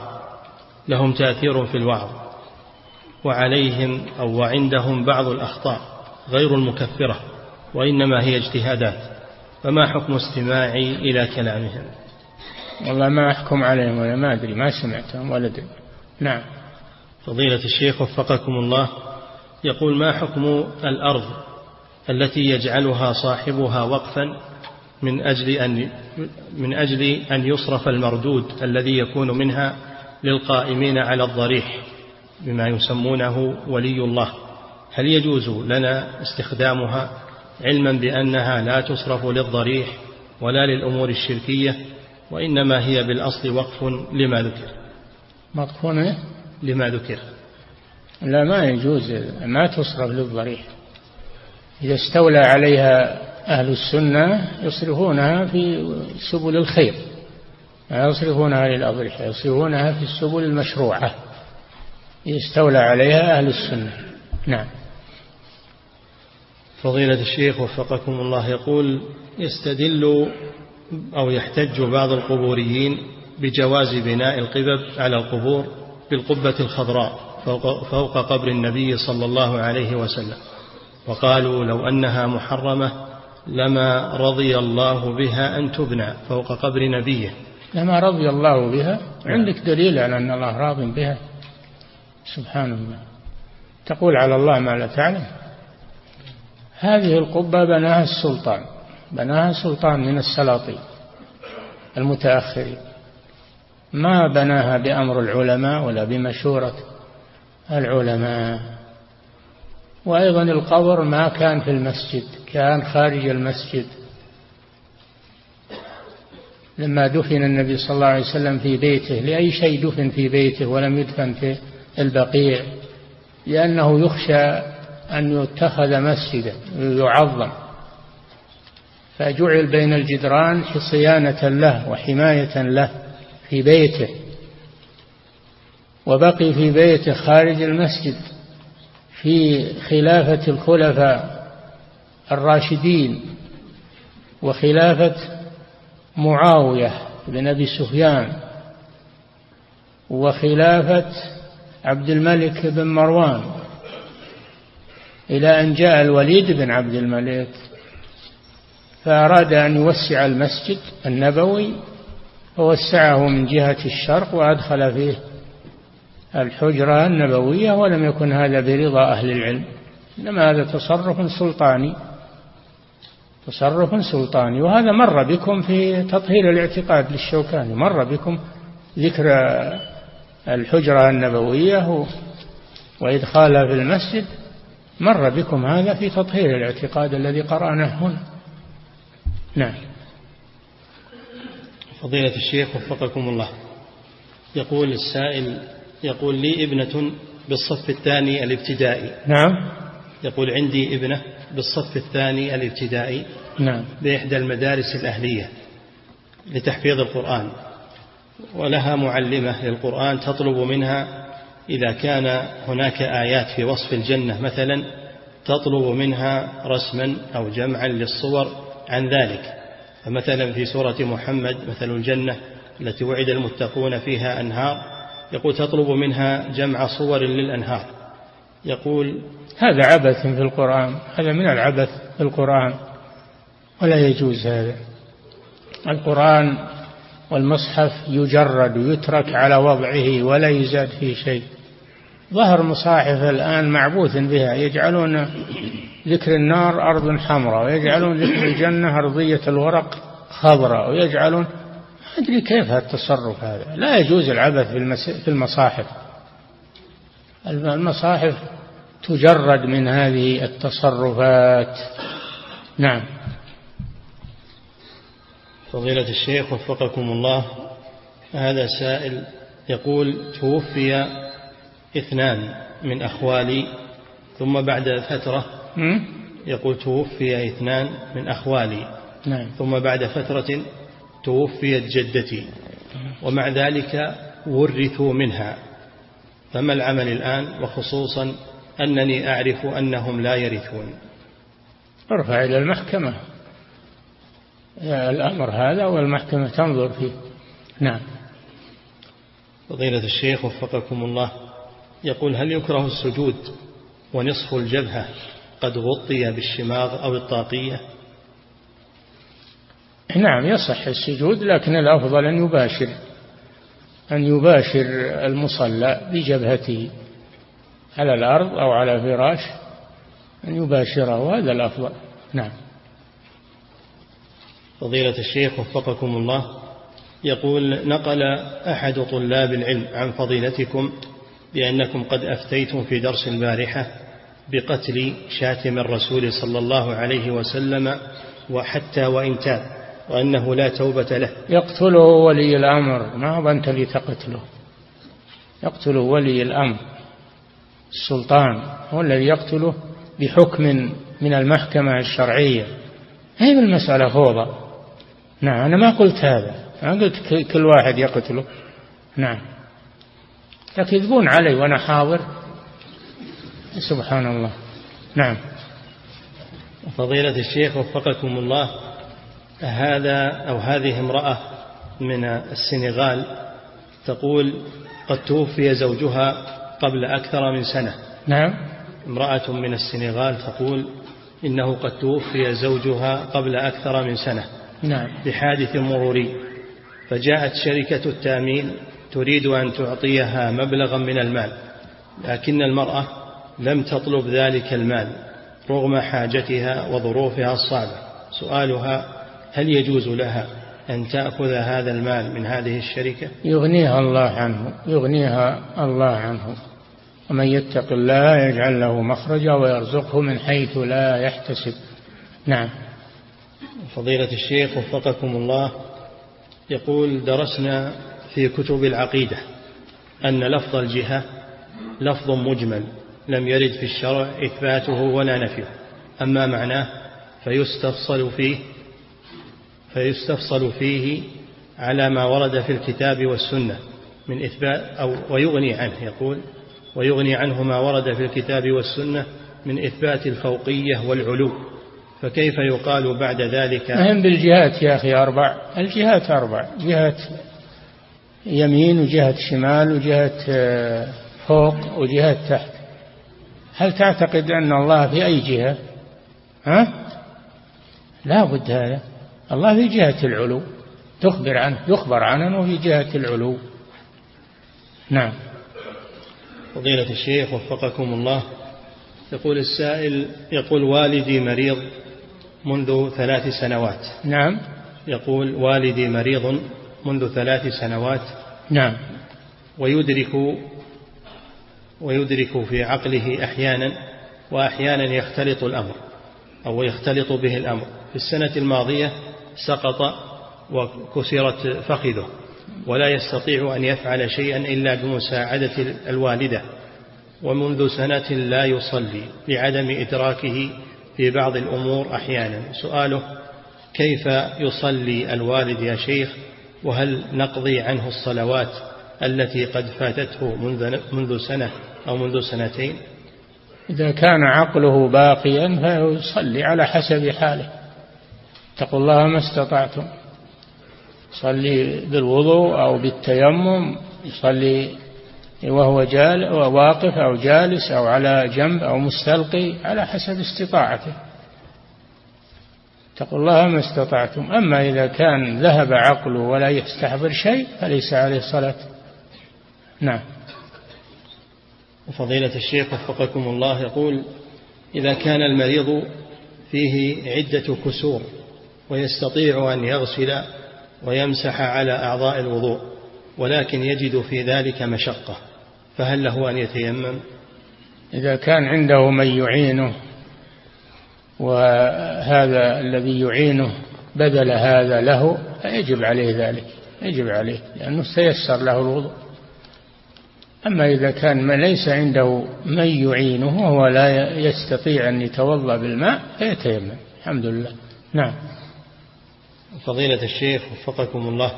[0.87, 2.09] لهم تأثير في الوعظ
[3.23, 5.81] وعليهم أو وعندهم بعض الأخطاء
[6.29, 7.19] غير المكفرة
[7.73, 8.99] وإنما هي اجتهادات
[9.63, 11.83] فما حكم استماعي إلى كلامهم؟
[12.87, 15.63] والله ما أحكم عليهم ولا ما أدري ما سمعتهم ولا أدري.
[16.19, 16.41] نعم.
[17.25, 18.89] فضيلة الشيخ وفقكم الله
[19.63, 21.23] يقول ما حكم الأرض
[22.09, 24.37] التي يجعلها صاحبها وقفا
[25.01, 25.89] من أجل أن
[26.57, 29.75] من أجل أن يصرف المردود الذي يكون منها
[30.23, 31.79] للقائمين على الضريح
[32.41, 34.33] بما يسمونه ولي الله.
[34.93, 37.09] هل يجوز لنا استخدامها
[37.63, 39.87] علما بأنها لا تصرف للضريح
[40.41, 41.75] ولا للأمور الشركية
[42.31, 43.83] وإنما هي بالأصل وقف
[44.13, 44.67] لما ذكر؟
[45.55, 45.85] وقف؟
[46.63, 47.19] لما ذكر.
[48.21, 49.11] لا ما يجوز
[49.45, 50.61] ما تصرف للضريح.
[51.83, 55.93] إذا استولى عليها أهل السنة يصرفونها في
[56.31, 56.93] سبل الخير
[57.91, 61.15] لا يصرفونها للأضرحة يصرفونها في السبل المشروعة
[62.25, 63.91] يستولى عليها أهل السنة.
[64.47, 64.65] نعم.
[66.81, 69.01] فضيلة الشيخ وفقكم الله يقول
[69.39, 70.27] يستدل
[71.15, 72.97] أو يحتج بعض القبوريين
[73.39, 75.65] بجواز بناء القبب على القبور
[76.11, 80.37] بالقبة الخضراء فوق, فوق قبر النبي صلى الله عليه وسلم.
[81.07, 83.10] وقالوا لو أنها محرمة
[83.47, 87.33] لما رضي الله بها أن تبنى فوق قبر نبيه.
[87.73, 91.17] لما رضي الله بها عندك دليل على أن الله راض بها؟
[92.35, 92.97] سبحان الله
[93.85, 95.23] تقول على الله ما لا تعلم.
[96.79, 98.61] هذه القبة بناها السلطان.
[99.11, 100.79] بناها سلطان من السلاطين
[101.97, 102.77] المتأخرين.
[103.93, 106.73] ما بناها بأمر العلماء ولا بمشورة
[107.71, 108.80] العلماء؟
[110.05, 112.23] وأيضا القبر ما كان في المسجد
[112.53, 113.85] كان خارج المسجد.
[116.77, 120.97] لما دفن النبي صلى الله عليه وسلم في بيته لأي شيء دفن في بيته ولم
[120.97, 121.55] يدفن في
[121.99, 122.61] البقيع
[123.47, 124.43] لأنه يخشى
[125.11, 127.51] أن يتخذ مسجدا يعظم.
[129.17, 132.89] فجعل بين الجدران صيانة له وحماية له
[133.49, 134.09] في بيته.
[136.05, 138.15] وبقي في بيته خارج المسجد.
[139.21, 141.47] في خلافة الخلفاء
[142.31, 143.21] الراشدين
[144.41, 145.15] وخلافة
[146.17, 146.91] معاوية
[147.27, 148.33] بن أبي سفيان
[150.09, 151.11] وخلافة
[151.85, 153.41] عبد الملك بن مروان
[155.29, 157.47] إلى أن جاء الوليد بن عبد الملك
[159.03, 161.73] فأراد أن يوسع المسجد النبوي
[162.55, 165.19] فوسعه من جهة الشرق وأدخل فيه
[166.35, 169.63] الحجرة النبوية ولم يكن هذا برضا أهل العلم
[170.19, 171.95] إنما هذا تصرف سلطاني
[173.47, 174.61] تصرف سلطاني.
[174.61, 178.39] وهذا مر بكم في تطهير الاعتقاد للشوكاني مر بكم
[178.99, 179.25] ذكر
[180.47, 182.05] الحجرة النبوية
[183.01, 184.25] وإدخالها في المسجد
[184.99, 188.19] مر بكم هذا في تطهير الاعتقاد الذي قرأناه هنا.
[189.55, 189.73] نعم.
[192.01, 193.49] فضيلة الشيخ وفقكم الله.
[194.55, 195.59] يقول السائل
[196.03, 197.11] يقول لي ابنة
[197.49, 199.11] بالصف الثاني الابتدائي.
[199.27, 199.71] نعم.
[200.23, 201.21] يقول عندي ابنة
[201.55, 203.25] بالصف الثاني الابتدائي
[203.59, 203.85] نعم.
[204.01, 205.49] بإحدى المدارس الأهلية
[206.51, 207.51] لتحفيظ القرآن.
[208.55, 211.27] ولها معلمة للقرآن تطلب منها
[211.69, 214.83] إذا كان هناك آيات في وصف الجنة مثلا
[215.45, 218.47] تطلب منها رسما أو جمعا للصور
[218.89, 219.53] عن ذلك.
[220.03, 222.37] فمثلا في سورة محمد مثل الجنة
[222.81, 224.90] التي وعد المتقون فيها أنهار
[225.33, 227.85] يقول تطلب منها جمع صور للأنهار.
[228.65, 229.21] يقول
[229.57, 232.73] هذا عبث في القرآن هذا من العبث في القرآن
[233.81, 234.75] ولا يجوز هذا.
[235.87, 236.57] القرآن
[237.31, 241.43] والمصحف يجرد ويترك على وضعه ولا يزاد فيه شيء.
[242.33, 245.27] ظهر مصاحف الآن معبوث بها يجعلون
[246.07, 249.97] ذكر النار أرض حمراء ويجعلون ذكر الجنة أرضية الورق
[250.29, 251.45] خضراء ويجعلون
[252.17, 253.75] أدري كيف هذا التصرف هذا.
[253.75, 254.67] لا يجوز العبث
[255.23, 255.85] في المصاحف.
[257.47, 258.35] المصاحف
[259.03, 261.77] تجرد من هذه التصرفات.
[262.77, 263.01] نعم.
[265.71, 267.45] فضيلة الشيخ وفقكم الله
[268.33, 269.23] هذا سائل
[269.69, 271.05] يقول توفي
[271.97, 273.67] اثنان من أخوالي
[274.39, 275.45] ثم بعد فترة
[276.47, 279.49] يقول توفي اثنان من أخوالي نعم.
[279.57, 280.61] ثم بعد فترة
[281.23, 282.45] توفيت جدتي.
[283.23, 284.15] ومع ذلك
[284.47, 285.57] ورثوا منها.
[286.53, 288.35] فما العمل الآن؟ وخصوصا
[288.81, 290.93] أنني أعرف أنهم لا يرثون.
[292.11, 293.13] ارفع إلى المحكمة.
[294.83, 297.11] الأمر هذا والمحكمة تنظر فيه.
[297.79, 297.99] نعم.
[299.69, 301.31] فضيلة الشيخ وفقكم الله
[302.03, 303.35] يقول هل يكره السجود
[304.13, 305.07] ونصف الجبهة
[305.61, 307.81] قد غطي بالشماغ أو الطاقية؟
[310.15, 312.87] نعم يصح السجود لكن الأفضل أن يباشر
[314.11, 314.85] أن يباشر
[315.25, 316.89] المصلى بجبهته
[317.97, 319.39] على الأرض أو على فراش
[320.47, 321.89] أن يباشره هذا الأفضل.
[322.33, 322.51] نعم.
[324.79, 326.45] فضيلة الشيخ وفقكم الله
[327.23, 328.21] يقول نقل
[328.67, 330.91] أحد طلاب العلم عن فضيلتكم
[331.53, 333.87] بأنكم قد أفتيتم في درس البارحة
[334.51, 337.99] بقتل شاتم الرسول صلى الله عليه وسلم
[338.49, 339.80] وحتى وإن تاب.
[340.11, 341.29] وأنه لا توبة له.
[341.49, 343.17] يقتله ولي الأمر.
[343.17, 344.41] ما هو أنت اللي تقتله؟
[345.63, 346.77] يقتله ولي الأمر.
[347.91, 349.73] السلطان هو الذي يقتله
[350.19, 352.65] بحكم من المحكمة الشرعية.
[353.37, 354.51] هي المسألة فوضى؟
[355.41, 356.55] نعم أنا ما قلت هذا.
[356.83, 358.43] ما قلت كل واحد يقتله.
[359.17, 359.41] نعم.
[360.77, 362.21] يكذبون علي وأنا حاضر.
[363.89, 364.51] سبحان الله.
[365.15, 365.37] نعم.
[366.97, 368.90] فضيلة الشيخ وفقكم الله.
[369.61, 371.37] هذا أو هذه امرأة
[371.99, 373.25] من السنغال
[374.05, 374.53] تقول
[375.07, 376.31] قد توفي زوجها
[376.81, 377.93] قبل أكثر من سنة.
[378.27, 378.53] نعم.
[379.07, 380.85] امرأة من السنغال تقول
[381.45, 384.45] إنه قد توفي زوجها قبل أكثر من سنة.
[384.83, 385.07] نعم.
[385.25, 386.35] بحادث مروري.
[387.09, 388.71] فجاءت شركة التأمين
[389.11, 391.51] تريد أن تعطيها مبلغا من المال
[392.25, 393.07] لكن المرأة
[393.59, 395.07] لم تطلب ذلك المال
[395.69, 397.95] رغم حاجتها وظروفها الصعبة.
[398.39, 399.20] سؤالها
[399.53, 400.47] هل يجوز لها
[400.89, 406.55] أن تأخذ هذا المال من هذه الشركة؟ يغنيها الله عنه يغنيها الله عنه.
[407.29, 411.73] ومن يتق الله يجعل له مخرجا ويرزقه من حيث لا يحتسب.
[412.47, 412.69] نعم.
[413.95, 415.71] فضيلة الشيخ وفقكم الله
[416.69, 417.91] يقول درسنا
[418.33, 419.37] في كتب العقيدة
[420.25, 421.23] أن لفظ الجهة
[422.01, 422.83] لفظ مجمل
[423.27, 425.69] لم يرد في الشرع إثباته ولا نفيه.
[426.21, 426.87] أما معناه
[427.43, 428.57] فيستفصل فيه
[429.93, 431.21] فيستفصل فيه
[431.79, 433.75] على ما ورد في الكتاب والسنة
[434.27, 436.37] من إثبات أو ويغني عنه يقول
[436.95, 439.25] ويغني عنه ما ورد في الكتاب والسنة
[439.65, 441.51] من إثبات الفوقية والعلو.
[442.21, 447.15] فكيف يقال بعد ذلك؟ هم بالجهات يا أخي أربع الجهات أربع جهة
[448.45, 451.07] يمين وجهة شمال وجهة آه،
[451.47, 452.71] فوق وجهة تحت.
[453.77, 455.75] هل تعتقد أن الله في أي جهة؟
[456.65, 456.93] ها؟
[458.25, 459.10] لا بد هذا.
[459.51, 460.61] الله في جهة العلو.
[461.21, 463.57] تخبر عنه يخبر عنه أنه في جهة العلو.
[465.09, 465.33] نعم.
[466.75, 468.43] فضيلة الشيخ وفقكم الله.
[469.33, 471.77] يقول السائل يقول والدي مريض
[472.65, 474.05] منذ ثلاث سنوات.
[474.23, 474.59] نعم.
[475.07, 476.61] يقول والدي مريض
[477.05, 478.21] منذ ثلاث سنوات.
[478.69, 478.97] نعم.
[479.77, 480.57] ويدرك
[482.01, 483.91] ويدرك في عقله أحيانا
[484.51, 485.95] وأحيانا يختلط الأمر
[486.65, 487.85] أو يختلط به الأمر.
[488.09, 489.11] في السنة الماضية
[489.55, 490.13] سقط
[490.71, 492.27] وكسرت فخذه
[492.87, 495.71] ولا يستطيع أن يفعل شيئا إلا بمساعدة
[496.09, 496.61] الوالدة
[497.43, 500.69] ومنذ سنة لا يصلي لعدم إدراكه
[501.17, 502.61] في بعض الأمور أحيانا.
[502.81, 503.21] سؤاله
[503.93, 504.25] كيف
[504.59, 506.29] يصلي الوالد يا شيخ؟
[506.83, 508.71] وهل نقضي عنه الصلوات
[509.23, 510.55] التي قد فاتته
[511.11, 511.69] منذ, سنة
[512.07, 512.95] أو منذ سنتين؟
[513.89, 517.80] إذا كان عقله باقيا فيصلي على حسب حاله.
[518.81, 520.07] اتقوا الله ما استطعتم.
[521.33, 524.95] يصلي بالوضوء أو بالتيمم يصلي
[525.63, 531.13] وهو جال واقف أو جالس أو على جنب أو مستلقي على حسب استطاعته.
[533.15, 534.51] اتقوا الله ما استطعتم.
[534.51, 538.75] أما إذا كان ذهب عقله ولا يستحضر شيء فليس عليه صلاة.
[540.01, 540.21] نعم.
[542.07, 544.23] وفضيلة الشيخ وفقكم الله يقول
[544.95, 546.03] إذا كان المريض
[546.71, 548.21] فيه عدة كسور
[548.91, 550.41] ويستطيع أن يغسل
[551.03, 552.79] ويمسح على أعضاء الوضوء
[553.37, 555.37] ولكن يجد في ذلك مشقة
[555.97, 557.19] فهل له أن يتيمم؟
[558.13, 559.93] إذا كان عنده من يعينه
[561.39, 563.71] وهذا الذي يعينه
[564.15, 566.65] بذل هذا له فيجب عليه ذلك
[567.01, 569.11] يجب عليه لأنه سيسر له الوضوء.
[570.67, 576.91] أما إذا كان ما ليس عنده من يعينه وهو لا يستطيع أن يتوضأ بالماء فيتيمم
[577.19, 577.71] الحمد لله.
[578.13, 578.33] نعم.
[579.85, 581.51] فضيلة الشيخ وفقكم الله.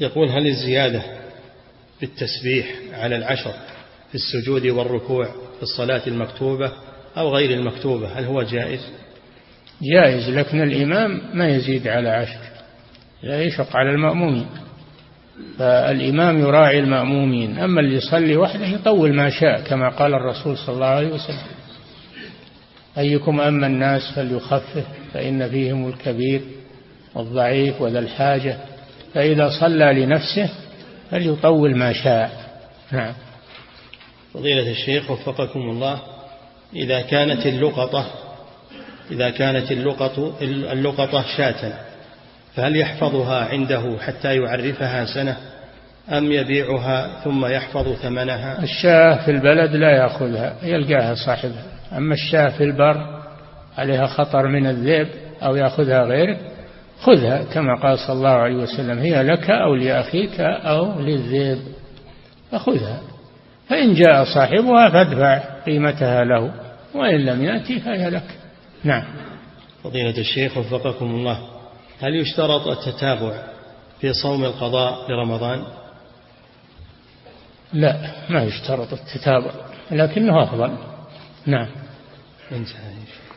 [0.00, 1.02] يقول هل الزيادة
[2.00, 3.52] بالتسبيح على العشر
[4.08, 5.24] في السجود والركوع
[5.56, 6.72] في الصلاة المكتوبة
[7.16, 8.80] أو غير المكتوبة هل هو جائز؟
[9.82, 12.40] جائز لكن الإمام ما يزيد على عشر
[13.22, 14.46] لا يشق على المأمومين.
[15.58, 20.86] فالإمام يراعي المأمومين أما اللي يصلي وحده يطول ما شاء كما قال الرسول صلى الله
[20.86, 21.46] عليه وسلم.
[22.98, 26.42] أيكم أما الناس فليخفف فإن فيهم الكبير.
[27.14, 28.56] والضعيف وذا الحاجة
[29.14, 30.50] فإذا صلى لنفسه
[31.10, 32.30] فليطول ما شاء.
[32.92, 33.14] نعم.
[34.34, 36.00] فضيلة الشيخ وفقكم الله
[36.76, 38.06] إذا كانت اللقطة
[39.10, 40.32] إذا كانت اللقطة
[40.72, 41.72] اللقطة شاة
[42.54, 45.36] فهل يحفظها عنده حتى يعرفها سنة
[46.08, 51.64] أم يبيعها ثم يحفظ ثمنها؟ الشاة في البلد لا يأخذها يلقاها صاحبها.
[51.96, 53.22] أما الشاة في البر
[53.78, 55.08] عليها خطر من الذئب
[55.42, 56.51] أو يأخذها غيرك
[57.02, 61.58] خذها كما قال صلى الله عليه وسلم هي لك أو لأخيك أو للذئب.
[62.50, 63.00] فخذها.
[63.68, 66.52] فإن جاء صاحبها فادفع قيمتها له
[66.94, 68.38] وإن لم يأتي فهي لك.
[68.84, 69.04] نعم.
[69.84, 71.38] فضيلة الشيخ وفقكم الله
[72.00, 73.42] هل يشترط التتابع
[74.00, 75.62] في صوم القضاء لرمضان؟
[77.72, 77.96] لا
[78.30, 79.50] ما يشترط التتابع
[79.90, 80.76] لكنه أفضل.
[81.46, 81.68] نعم.
[82.52, 83.01] انتهى.